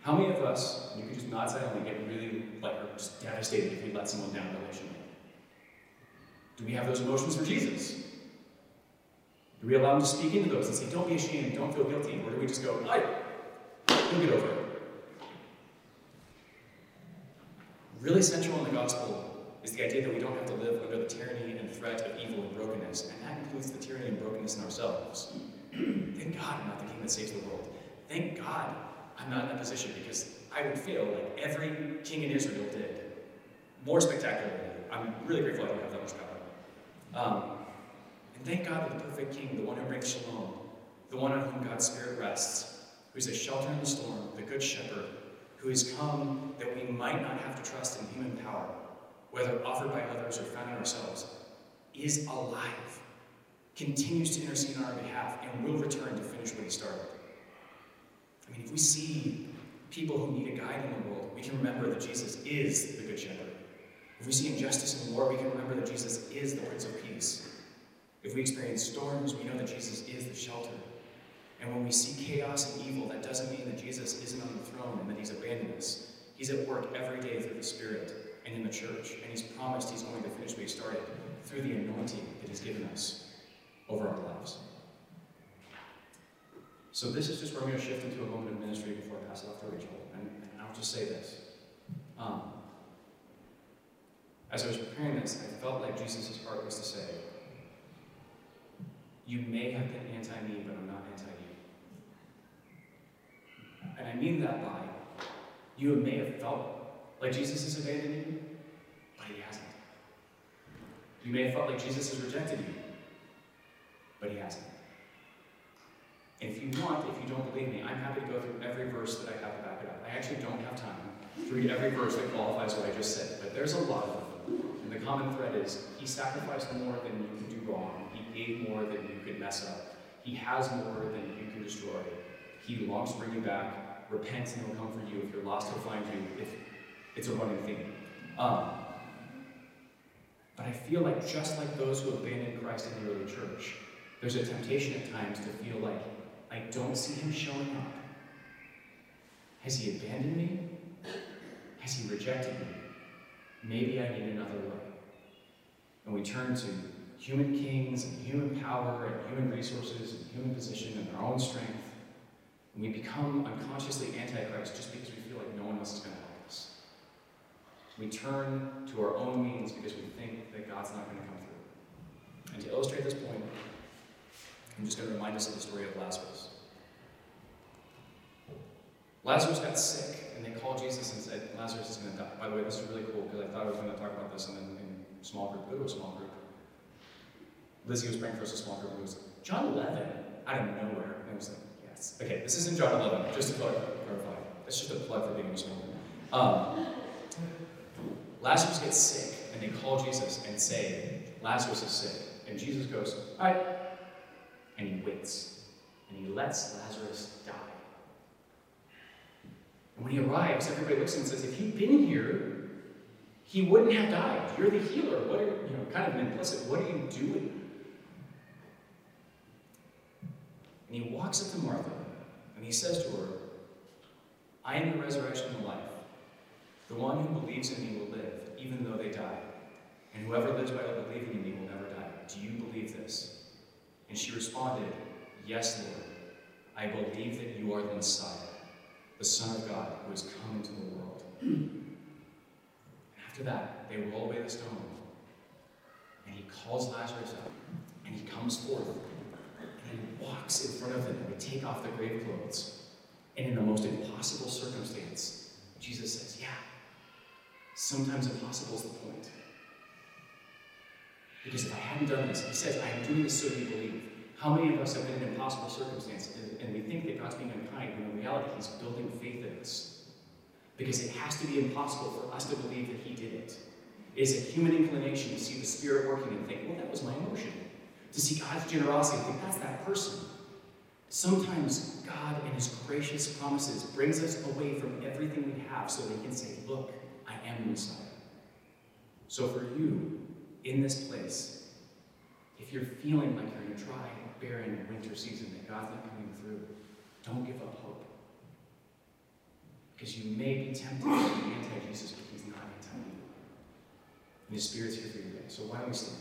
How 0.03 0.17
many 0.17 0.35
of 0.35 0.43
us, 0.43 0.93
you 0.97 1.05
can 1.05 1.15
just 1.15 1.29
nod 1.29 1.49
silently, 1.49 1.89
get 1.89 2.01
really 2.09 2.45
like 2.61 2.97
just 2.97 3.23
devastated 3.23 3.75
if 3.75 3.85
we 3.85 3.93
let 3.93 4.09
someone 4.09 4.33
down 4.33 4.49
relationally? 4.49 4.89
Do 6.57 6.65
we 6.65 6.73
have 6.73 6.87
those 6.87 7.01
emotions 7.01 7.37
for 7.37 7.45
Jesus? 7.45 8.03
Do 9.61 9.69
we 9.69 9.77
allow 9.77 9.95
him 9.95 10.01
to 10.01 10.07
speak 10.07 10.35
into 10.35 10.51
those 10.51 10.67
and 10.67 10.77
say, 10.77 10.91
don't 10.91 11.09
be 11.09 11.15
ashamed, 11.15 11.55
don't 11.55 11.73
feel 11.73 11.85
guilty? 11.85 12.21
Or 12.27 12.31
do 12.31 12.41
we 12.41 12.47
just 12.47 12.65
go, 12.65 12.85
"I, 12.91 13.01
you'll 14.11 14.21
get 14.21 14.35
over 14.35 14.49
it? 14.49 14.62
Really 18.03 18.21
central 18.21 18.59
in 18.59 18.65
the 18.65 18.71
gospel 18.71 19.47
is 19.63 19.71
the 19.71 19.85
idea 19.85 20.03
that 20.03 20.13
we 20.13 20.19
don't 20.19 20.37
have 20.37 20.47
to 20.47 20.55
live 20.55 20.83
under 20.83 20.99
the 20.99 21.05
tyranny 21.05 21.57
and 21.57 21.71
threat 21.71 22.01
of 22.01 22.19
evil 22.19 22.43
and 22.43 22.53
brokenness, 22.57 23.09
and 23.09 23.23
that 23.23 23.39
includes 23.39 23.71
the 23.71 23.79
tyranny 23.79 24.09
and 24.09 24.21
brokenness 24.21 24.57
in 24.57 24.65
ourselves. 24.65 25.35
Thank 25.71 26.37
God 26.37 26.57
I'm 26.61 26.67
not 26.67 26.81
the 26.81 26.87
king 26.87 27.01
that 27.01 27.13
saves 27.13 27.31
the 27.31 27.39
world. 27.47 27.69
Thank 28.09 28.39
God 28.39 28.75
I'm 29.17 29.31
not 29.31 29.43
in 29.43 29.49
that 29.51 29.61
position 29.61 29.93
because 29.97 30.35
I 30.53 30.63
would 30.63 30.77
fail 30.77 31.05
like 31.05 31.39
every 31.41 31.99
king 32.03 32.25
in 32.25 32.33
Israel 32.33 32.65
did. 32.73 33.13
More 33.87 34.01
spectacularly. 34.01 34.59
I'm 34.91 35.15
really 35.25 35.43
grateful 35.43 35.67
I 35.67 35.69
don't 35.69 35.83
have 35.83 35.93
that 35.93 36.03
much 36.03 36.15
power. 37.13 37.25
Um, 37.25 37.43
and 38.35 38.45
thank 38.45 38.67
God 38.67 38.91
for 38.91 38.99
the 38.99 39.05
perfect 39.05 39.37
king, 39.37 39.57
the 39.57 39.63
one 39.63 39.77
who 39.77 39.85
brings 39.85 40.11
shalom, 40.11 40.55
the 41.11 41.17
one 41.19 41.31
on 41.31 41.53
whom 41.53 41.63
God's 41.63 41.87
Spirit 41.87 42.19
rests, 42.19 42.81
who 43.13 43.19
is 43.19 43.29
a 43.29 43.35
shelter 43.35 43.71
in 43.71 43.79
the 43.79 43.87
storm, 43.87 44.29
the 44.35 44.43
good 44.43 44.61
shepherd, 44.61 45.05
who 45.63 45.69
has 45.69 45.93
come 45.93 46.53
that 46.59 46.75
we 46.75 46.91
might 46.93 47.23
not 47.23 47.39
have 47.39 47.63
to 47.63 47.71
trust 47.71 48.01
in 48.01 48.07
human 48.09 48.37
power, 48.39 48.69
whether 49.31 49.65
offered 49.65 49.93
by 49.93 50.03
others 50.03 50.39
or 50.39 50.43
found 50.43 50.71
in 50.71 50.77
ourselves, 50.77 51.27
is 51.95 52.27
alive, 52.27 53.01
continues 53.77 54.37
to 54.37 54.43
intercede 54.43 54.77
on 54.79 54.85
our 54.85 54.95
behalf, 54.95 55.39
and 55.43 55.65
will 55.65 55.79
return 55.79 56.17
to 56.17 56.23
finish 56.23 56.53
what 56.55 56.65
he 56.65 56.71
started. 56.71 57.07
I 58.49 58.53
mean, 58.53 58.63
if 58.65 58.73
we 58.73 58.79
see 58.79 59.49
people 59.91 60.19
who 60.19 60.33
need 60.33 60.49
a 60.49 60.57
guide 60.57 60.85
in 60.85 61.03
the 61.03 61.09
world, 61.09 61.31
we 61.35 61.43
can 61.43 61.57
remember 61.57 61.89
that 61.89 62.01
Jesus 62.01 62.43
is 62.45 62.97
the 62.97 63.05
Good 63.05 63.21
Shepherd. 63.21 63.53
If 64.19 64.27
we 64.27 64.33
see 64.33 64.53
injustice 64.53 65.07
in 65.07 65.15
war, 65.15 65.29
we 65.29 65.37
can 65.37 65.51
remember 65.51 65.75
that 65.77 65.87
Jesus 65.87 66.29
is 66.31 66.55
the 66.55 66.63
Prince 66.63 66.87
of 66.87 67.03
Peace. 67.05 67.49
If 68.25 68.35
we 68.35 68.41
experience 68.41 68.83
storms, 68.83 69.35
we 69.35 69.45
know 69.45 69.57
that 69.57 69.67
Jesus 69.67 70.09
is 70.09 70.27
the 70.27 70.35
shelter. 70.35 70.71
And 71.63 71.73
when 71.73 71.85
we 71.85 71.93
see 71.93 72.23
chaos 72.23 72.77
and 72.77 72.87
evil, 72.87 73.09
that 73.09 73.23
doesn't 73.23 73.51
mean 73.51 73.65
that 73.67 73.79
Jesus 73.79 74.23
isn't 74.23 74.43
on 74.43 74.59
the 74.59 74.65
throne 74.71 74.99
and 75.01 75.09
that 75.09 75.19
he's 75.19 75.31
abandoned 75.31 75.75
us. 75.79 76.13
He's 76.37 76.51
at 76.51 76.67
work 76.67 76.95
every 76.97 77.21
day 77.21 77.41
through 77.41 77.55
the 77.55 77.63
Spirit 77.63 78.37
and 78.45 78.55
in 78.57 78.65
the 78.65 78.69
church, 78.69 79.13
and 79.23 79.31
he's 79.31 79.43
promised 79.43 79.91
he's 79.91 80.03
going 80.03 80.25
to 80.25 80.29
finish 80.31 80.51
what 80.51 80.63
he 80.63 80.67
started 80.67 81.01
through 81.45 81.63
the 81.63 81.71
anointing 81.71 82.27
that 82.41 82.49
he's 82.49 82.59
given 82.59 82.85
us 82.93 83.29
over 83.89 84.09
our 84.09 84.19
lives. 84.19 84.59
So 86.91 87.11
this 87.11 87.29
is 87.29 87.41
just 87.41 87.55
where 87.55 87.63
I'm 87.63 87.69
going 87.69 87.81
to 87.81 87.87
shift 87.87 88.05
into 88.05 88.23
a 88.23 88.27
moment 88.27 88.57
of 88.57 88.61
ministry 88.61 88.93
before 88.93 89.19
I 89.19 89.29
pass 89.29 89.45
it 89.45 89.49
off 89.49 89.61
to 89.61 89.67
Rachel. 89.67 89.89
And, 90.15 90.23
and 90.23 90.61
I'll 90.61 90.75
just 90.75 90.93
say 90.93 91.05
this. 91.05 91.43
Um, 92.19 92.43
as 94.51 94.65
I 94.65 94.67
was 94.67 94.77
preparing 94.77 95.19
this, 95.19 95.41
I 95.43 95.63
felt 95.63 95.81
like 95.81 95.97
Jesus' 95.97 96.45
heart 96.45 96.65
was 96.65 96.79
to 96.79 96.85
say, 96.85 97.15
You 99.27 99.41
may 99.49 99.71
have 99.71 99.91
been 99.93 100.15
anti 100.15 100.35
me, 100.43 100.65
but 100.67 100.77
I'm 100.77 100.87
not 100.87 101.05
anti 101.11 101.31
you. 101.31 101.52
And 103.99 104.09
I 104.09 104.15
mean 104.15 104.41
that 104.41 104.63
by 104.63 104.83
you 105.77 105.97
may 105.97 106.19
have 106.19 106.37
felt 106.37 106.67
like 107.21 107.33
Jesus 107.33 107.65
has 107.65 107.79
abandoned 107.79 108.27
you, 108.27 108.39
but 109.17 109.27
he 109.27 109.41
hasn't. 109.43 109.65
You 111.25 111.33
may 111.33 111.45
have 111.45 111.55
felt 111.55 111.71
like 111.71 111.83
Jesus 111.83 112.11
has 112.11 112.21
rejected 112.21 112.59
you, 112.61 112.75
but 114.21 114.31
he 114.31 114.39
hasn't. 114.39 114.65
And 116.41 116.51
if 116.51 116.61
you 116.61 116.83
want, 116.83 117.05
if 117.09 117.23
you 117.23 117.29
don't 117.35 117.53
believe 117.53 117.69
me, 117.69 117.83
I'm 117.83 117.97
happy 117.99 118.21
to 118.21 118.27
go 118.27 118.41
through 118.41 118.61
every 118.69 118.91
verse 118.91 119.19
that 119.21 119.29
I 119.29 119.45
have 119.45 119.57
to 119.57 119.63
back 119.63 119.81
it 119.83 119.89
up. 119.89 120.03
I 120.05 120.17
actually 120.17 120.43
don't 120.43 120.61
have 120.65 120.75
time 120.75 120.97
to 121.49 121.55
read 121.55 121.71
every 121.71 121.91
verse 121.91 122.17
that 122.17 122.33
qualifies 122.35 122.75
what 122.75 122.89
I 122.89 122.93
just 122.93 123.17
said, 123.17 123.39
but 123.41 123.55
there's 123.55 123.75
a 123.75 123.81
lot 123.83 124.05
of 124.05 124.49
them. 124.49 124.63
And 124.83 124.93
the 124.93 124.99
common 125.05 125.35
thread 125.37 125.55
is 125.55 125.87
he 125.99 126.07
sacrificed 126.07 126.73
more 126.75 126.95
than 127.05 127.13
you 127.23 127.29
can 127.39 127.61
do 127.61 127.73
wrong. 127.73 128.11
He 128.13 128.45
gave 128.45 128.69
more 128.69 128.83
than 128.83 129.03
you 129.03 129.21
could 129.25 129.39
mess 129.39 129.69
up. 129.69 129.95
He 130.25 130.35
has 130.35 130.71
more 130.73 131.07
than 131.13 131.37
you 131.39 131.51
can 131.53 131.63
destroy. 131.63 132.01
He 132.65 132.87
longs 132.87 133.13
to 133.13 133.19
bring 133.19 133.35
you 133.35 133.41
back. 133.41 134.11
Repent 134.11 134.55
and 134.57 134.67
he'll 134.67 134.77
come 134.77 134.93
for 134.93 135.01
you. 135.07 135.23
If 135.23 135.35
you're 135.35 135.43
lost, 135.43 135.73
he'll 135.73 135.83
find 135.83 136.05
you. 136.07 136.43
If 136.43 136.49
it's 137.17 137.29
a 137.29 137.33
running 137.33 137.63
theme. 137.63 137.93
Um, 138.39 138.71
but 140.57 140.67
I 140.67 140.73
feel 140.73 141.01
like 141.01 141.27
just 141.27 141.59
like 141.59 141.77
those 141.77 142.03
who 142.03 142.11
abandoned 142.11 142.63
Christ 142.63 142.87
in 142.87 143.05
the 143.05 143.13
early 143.13 143.25
church, 143.25 143.77
there's 144.21 144.37
a 144.37 144.45
temptation 144.45 144.95
at 144.95 145.11
times 145.13 145.39
to 145.39 145.47
feel 145.65 145.79
like 145.79 146.01
I 146.51 146.61
don't 146.71 146.97
see 146.97 147.15
him 147.15 147.33
showing 147.33 147.77
up. 147.77 147.93
Has 149.63 149.79
he 149.79 149.97
abandoned 149.97 150.37
me? 150.37 150.69
Has 151.81 151.95
he 151.95 152.09
rejected 152.09 152.61
me? 152.61 152.67
Maybe 153.65 154.01
I 154.01 154.09
need 154.09 154.31
another 154.31 154.59
way. 154.59 154.83
And 156.07 156.15
we 156.15 156.23
turn 156.23 156.55
to 156.55 156.67
human 157.19 157.57
kings 157.57 158.05
and 158.05 158.19
human 158.21 158.61
power 158.61 159.07
and 159.07 159.37
human 159.37 159.57
resources 159.57 160.15
and 160.15 160.31
human 160.33 160.55
position 160.55 160.99
and 160.99 161.17
our 161.17 161.33
own 161.33 161.39
strength. 161.39 161.82
We 162.79 162.89
become 162.89 163.47
unconsciously 163.47 164.09
antichrist 164.19 164.77
just 164.77 164.93
because 164.93 165.11
we 165.11 165.17
feel 165.23 165.39
like 165.39 165.55
no 165.57 165.65
one 165.65 165.79
else 165.79 165.95
is 165.95 166.01
going 166.01 166.15
to 166.15 166.21
help 166.21 166.47
us. 166.47 166.71
We 167.99 168.09
turn 168.09 168.71
to 168.93 169.03
our 169.03 169.17
own 169.17 169.45
means 169.45 169.73
because 169.73 169.95
we 169.95 170.03
think 170.19 170.53
that 170.53 170.69
God's 170.71 170.91
not 170.91 171.05
going 171.07 171.19
to 171.19 171.25
come 171.25 171.37
through. 171.45 172.55
And 172.55 172.65
to 172.65 172.71
illustrate 172.71 173.05
this 173.05 173.15
point, 173.15 173.43
I'm 174.79 174.87
just 174.87 174.97
going 174.97 175.11
to 175.11 175.15
remind 175.15 175.37
us 175.37 175.49
of 175.49 175.55
the 175.55 175.61
story 175.61 175.85
of 175.85 175.97
Lazarus. 175.97 176.49
Lazarus 179.25 179.59
got 179.61 179.79
sick, 179.79 180.33
and 180.37 180.45
they 180.45 180.51
called 180.59 180.79
Jesus 180.79 181.13
and 181.13 181.23
said, 181.23 181.51
Lazarus 181.57 181.91
is 181.91 181.97
going 181.99 182.13
to 182.17 182.19
die. 182.19 182.31
By 182.41 182.49
the 182.49 182.57
way, 182.57 182.65
this 182.65 182.81
is 182.81 182.89
really 182.89 183.05
cool 183.13 183.23
because 183.23 183.41
I 183.41 183.53
thought 183.53 183.67
I 183.67 183.71
was 183.71 183.77
going 183.77 183.91
to 183.91 183.97
talk 183.97 184.13
about 184.13 184.33
this 184.33 184.49
in, 184.49 184.57
in 184.57 185.05
small 185.21 185.53
group. 185.53 185.71
Go 185.71 185.79
to 185.79 185.85
a 185.85 185.89
small 185.89 186.17
group. 186.17 186.31
Lizzie 187.87 188.09
was 188.09 188.17
praying 188.17 188.37
for 188.37 188.43
us 188.43 188.53
a 188.53 188.57
small 188.57 188.81
group. 188.81 188.93
It 188.99 189.03
was 189.03 189.17
John 189.43 189.67
11 189.75 190.03
out 190.47 190.61
of 190.61 190.67
nowhere. 190.67 191.17
And 191.23 191.33
I 191.33 191.37
was 191.37 191.51
like, 191.51 191.59
yes. 192.03 192.19
Okay, 192.21 192.41
this 192.43 192.57
isn't 192.59 192.79
John 192.79 193.01
11, 193.01 193.33
just 193.35 193.55
to 193.55 193.59
clarify. 193.59 193.79
It's 194.67 194.81
just 194.81 194.91
a 194.91 194.97
plug 194.97 195.29
for 195.29 195.35
being 195.35 195.49
in 195.49 195.55
a 195.55 195.57
group. 195.57 196.33
Um, 196.33 196.87
Lazarus 198.41 198.79
gets 198.79 198.97
sick, 198.97 199.39
and 199.53 199.63
they 199.63 199.69
call 199.81 200.03
Jesus 200.03 200.45
and 200.47 200.61
say, 200.61 201.23
Lazarus 201.43 201.83
is 201.83 201.91
sick. 201.91 202.23
And 202.49 202.59
Jesus 202.59 202.87
goes, 202.87 203.17
all 203.39 203.47
right. 203.47 203.67
And 204.79 204.89
he 204.89 205.01
waits. 205.07 205.65
And 206.11 206.27
he 206.27 206.33
lets 206.33 206.77
Lazarus 206.77 207.39
die. 207.47 207.53
And 209.97 210.05
when 210.05 210.13
he 210.13 210.21
arrives, 210.21 210.71
everybody 210.71 210.97
looks 210.97 211.13
at 211.13 211.19
him 211.19 211.23
and 211.23 211.31
says, 211.31 211.45
if 211.45 211.55
he'd 211.55 211.79
been 211.79 212.07
here, 212.07 212.71
he 213.45 213.63
wouldn't 213.63 213.93
have 213.93 214.11
died. 214.11 214.43
You're 214.59 214.71
the 214.71 214.79
healer. 214.79 215.19
What 215.29 215.41
are 215.41 215.45
you 215.45 215.77
know, 215.77 215.87
kind 215.93 216.13
of 216.13 216.19
implicit, 216.19 216.69
what 216.69 216.81
are 216.81 216.89
you 216.89 217.07
doing? 217.11 217.62
And 220.93 221.03
he 221.03 221.11
walks 221.11 221.43
up 221.43 221.51
to 221.53 221.67
Martha 221.67 221.91
and 222.55 222.65
he 222.65 222.71
says 222.71 223.03
to 223.05 223.11
her, 223.13 223.29
I 224.63 224.77
am 224.77 224.93
the 224.93 225.03
resurrection 225.03 225.47
and 225.55 225.65
the 225.65 225.69
life. 225.69 225.79
The 226.89 226.95
one 226.95 227.25
who 227.25 227.41
believes 227.41 227.73
in 227.73 227.83
me 227.83 227.99
will 227.99 228.11
live, 228.17 228.35
even 228.59 228.85
though 228.85 228.99
they 229.03 229.09
die. 229.09 229.39
And 230.15 230.27
whoever 230.27 230.53
lives 230.53 230.71
by 230.71 230.83
believing 230.83 231.33
in 231.33 231.43
me 231.43 231.53
will 231.53 231.75
never 231.75 231.89
die. 231.95 232.11
Do 232.29 232.41
you 232.41 232.51
believe 232.51 232.95
this? 232.95 233.45
And 234.11 234.19
she 234.19 234.33
responded, 234.33 234.93
Yes, 235.47 235.83
Lord. 235.83 236.13
I 236.77 236.87
believe 236.87 237.39
that 237.39 237.59
you 237.59 237.73
are 237.75 237.83
the 237.83 237.95
Messiah, 237.95 238.49
the 239.19 239.25
Son 239.25 239.57
of 239.57 239.69
God, 239.69 239.93
who 240.05 240.11
has 240.11 240.23
come 240.23 240.57
into 240.57 240.73
the 240.73 240.97
world. 240.97 241.25
And 241.41 241.87
after 243.27 243.43
that, 243.45 243.89
they 243.89 243.97
roll 243.97 244.25
away 244.25 244.43
the 244.43 244.51
stone. 244.51 244.77
And 246.27 246.35
he 246.35 246.45
calls 246.65 246.91
Lazarus 246.93 247.33
up. 247.33 247.51
And 248.07 248.15
he 248.15 248.27
comes 248.27 248.59
forth. 248.59 248.87
And 249.93 250.01
he 250.01 250.25
walks 250.25 250.65
in 250.65 250.73
front 250.81 250.95
of 250.95 251.05
them. 251.05 251.17
And 251.17 251.35
they 251.35 251.39
take 251.39 251.65
off 251.65 251.83
their 251.83 251.93
grave 251.93 252.25
clothes. 252.25 252.83
And 253.37 253.49
in 253.49 253.55
the 253.55 253.63
most 253.63 253.85
impossible 253.85 254.51
circumstance, 254.51 255.55
Jesus 255.81 256.21
says, 256.21 256.41
Yeah, 256.41 256.49
sometimes 257.75 258.31
impossible 258.31 258.77
is 258.77 258.83
the 258.83 258.89
point. 258.89 259.31
Because 261.45 261.67
if 261.67 261.73
I 261.73 261.79
hadn't 261.79 262.09
done 262.09 262.29
this, 262.29 262.47
he 262.47 262.55
says, 262.55 262.81
I 262.81 262.89
am 262.89 263.07
doing 263.07 263.25
this 263.25 263.41
so 263.43 263.55
you 263.55 263.65
believe. 263.67 264.03
How 264.39 264.55
many 264.55 264.75
of 264.75 264.81
us 264.81 264.95
have 264.95 265.07
been 265.07 265.23
in 265.23 265.29
impossible 265.31 265.69
circumstances 265.69 266.37
and 266.61 266.75
we 266.75 266.81
think 266.81 267.07
that 267.07 267.21
God's 267.21 267.37
being 267.37 267.53
unkind, 267.53 267.99
when 267.99 268.11
in 268.11 268.19
reality, 268.19 268.49
He's 268.57 268.67
building 268.67 269.11
faith 269.21 269.45
in 269.45 269.59
us? 269.61 270.05
Because 270.77 271.05
it 271.05 271.13
has 271.13 271.41
to 271.41 271.47
be 271.47 271.59
impossible 271.59 272.11
for 272.11 272.35
us 272.35 272.47
to 272.47 272.57
believe 272.57 272.89
that 272.89 272.99
He 272.99 273.15
did 273.15 273.35
it. 273.35 273.57
It 274.15 274.23
is 274.23 274.37
a 274.37 274.41
human 274.41 274.77
inclination 274.77 275.33
to 275.33 275.41
see 275.41 275.59
the 275.59 275.67
Spirit 275.67 276.09
working 276.09 276.37
and 276.37 276.47
think, 276.47 276.69
well, 276.69 276.77
that 276.77 276.91
was 276.91 277.03
my 277.03 277.15
emotion. 277.15 277.53
To 278.13 278.21
see 278.21 278.41
God's 278.41 278.71
generosity 278.71 279.19
and 279.19 279.27
think, 279.27 279.43
that's 279.43 279.59
that 279.59 279.85
person. 279.87 280.19
Sometimes 281.09 282.03
God, 282.07 282.45
in 282.47 282.53
His 282.53 282.69
gracious 282.87 283.33
promises, 283.39 283.85
brings 283.85 284.23
us 284.23 284.45
away 284.47 284.75
from 284.75 285.03
everything 285.05 285.55
we 285.55 285.65
have 285.69 285.91
so 285.91 286.03
He 286.09 286.23
can 286.23 286.33
say, 286.33 286.55
look, 286.67 286.93
I 287.27 287.35
am 287.49 287.71
Messiah. 287.71 287.97
So 289.29 289.49
for 289.49 289.63
you, 289.79 290.21
in 290.65 290.83
this 290.83 291.05
place, 291.05 291.69
if 292.59 292.73
you're 292.73 292.85
feeling 292.85 293.37
like 293.37 293.47
you're 293.53 293.65
in 293.65 293.73
a 293.73 293.85
dry, 293.85 294.09
barren 294.41 294.87
winter 294.91 295.15
season 295.15 295.47
that 295.53 295.69
God's 295.69 295.89
not 295.91 296.03
coming 296.11 296.33
through, 296.41 296.61
don't 297.25 297.45
give 297.45 297.57
up 297.63 297.79
hope. 297.81 298.05
Because 299.97 300.19
you 300.19 300.37
may 300.37 300.55
be 300.55 300.75
tempted 300.75 301.05
to 301.05 301.09
be 301.09 301.53
anti 301.53 301.87
Jesus, 301.89 302.13
but 302.13 302.25
He's 302.33 302.47
not 302.47 302.59
anti 302.59 302.97
you. 302.97 303.15
And 304.49 304.55
His 304.55 304.69
Spirit's 304.69 304.97
here 304.97 305.11
for 305.11 305.19
you 305.19 305.25
today. 305.25 305.45
So 305.49 305.63
why 305.63 305.79
don't 305.79 305.89
we 305.89 305.95
stand? 305.95 306.17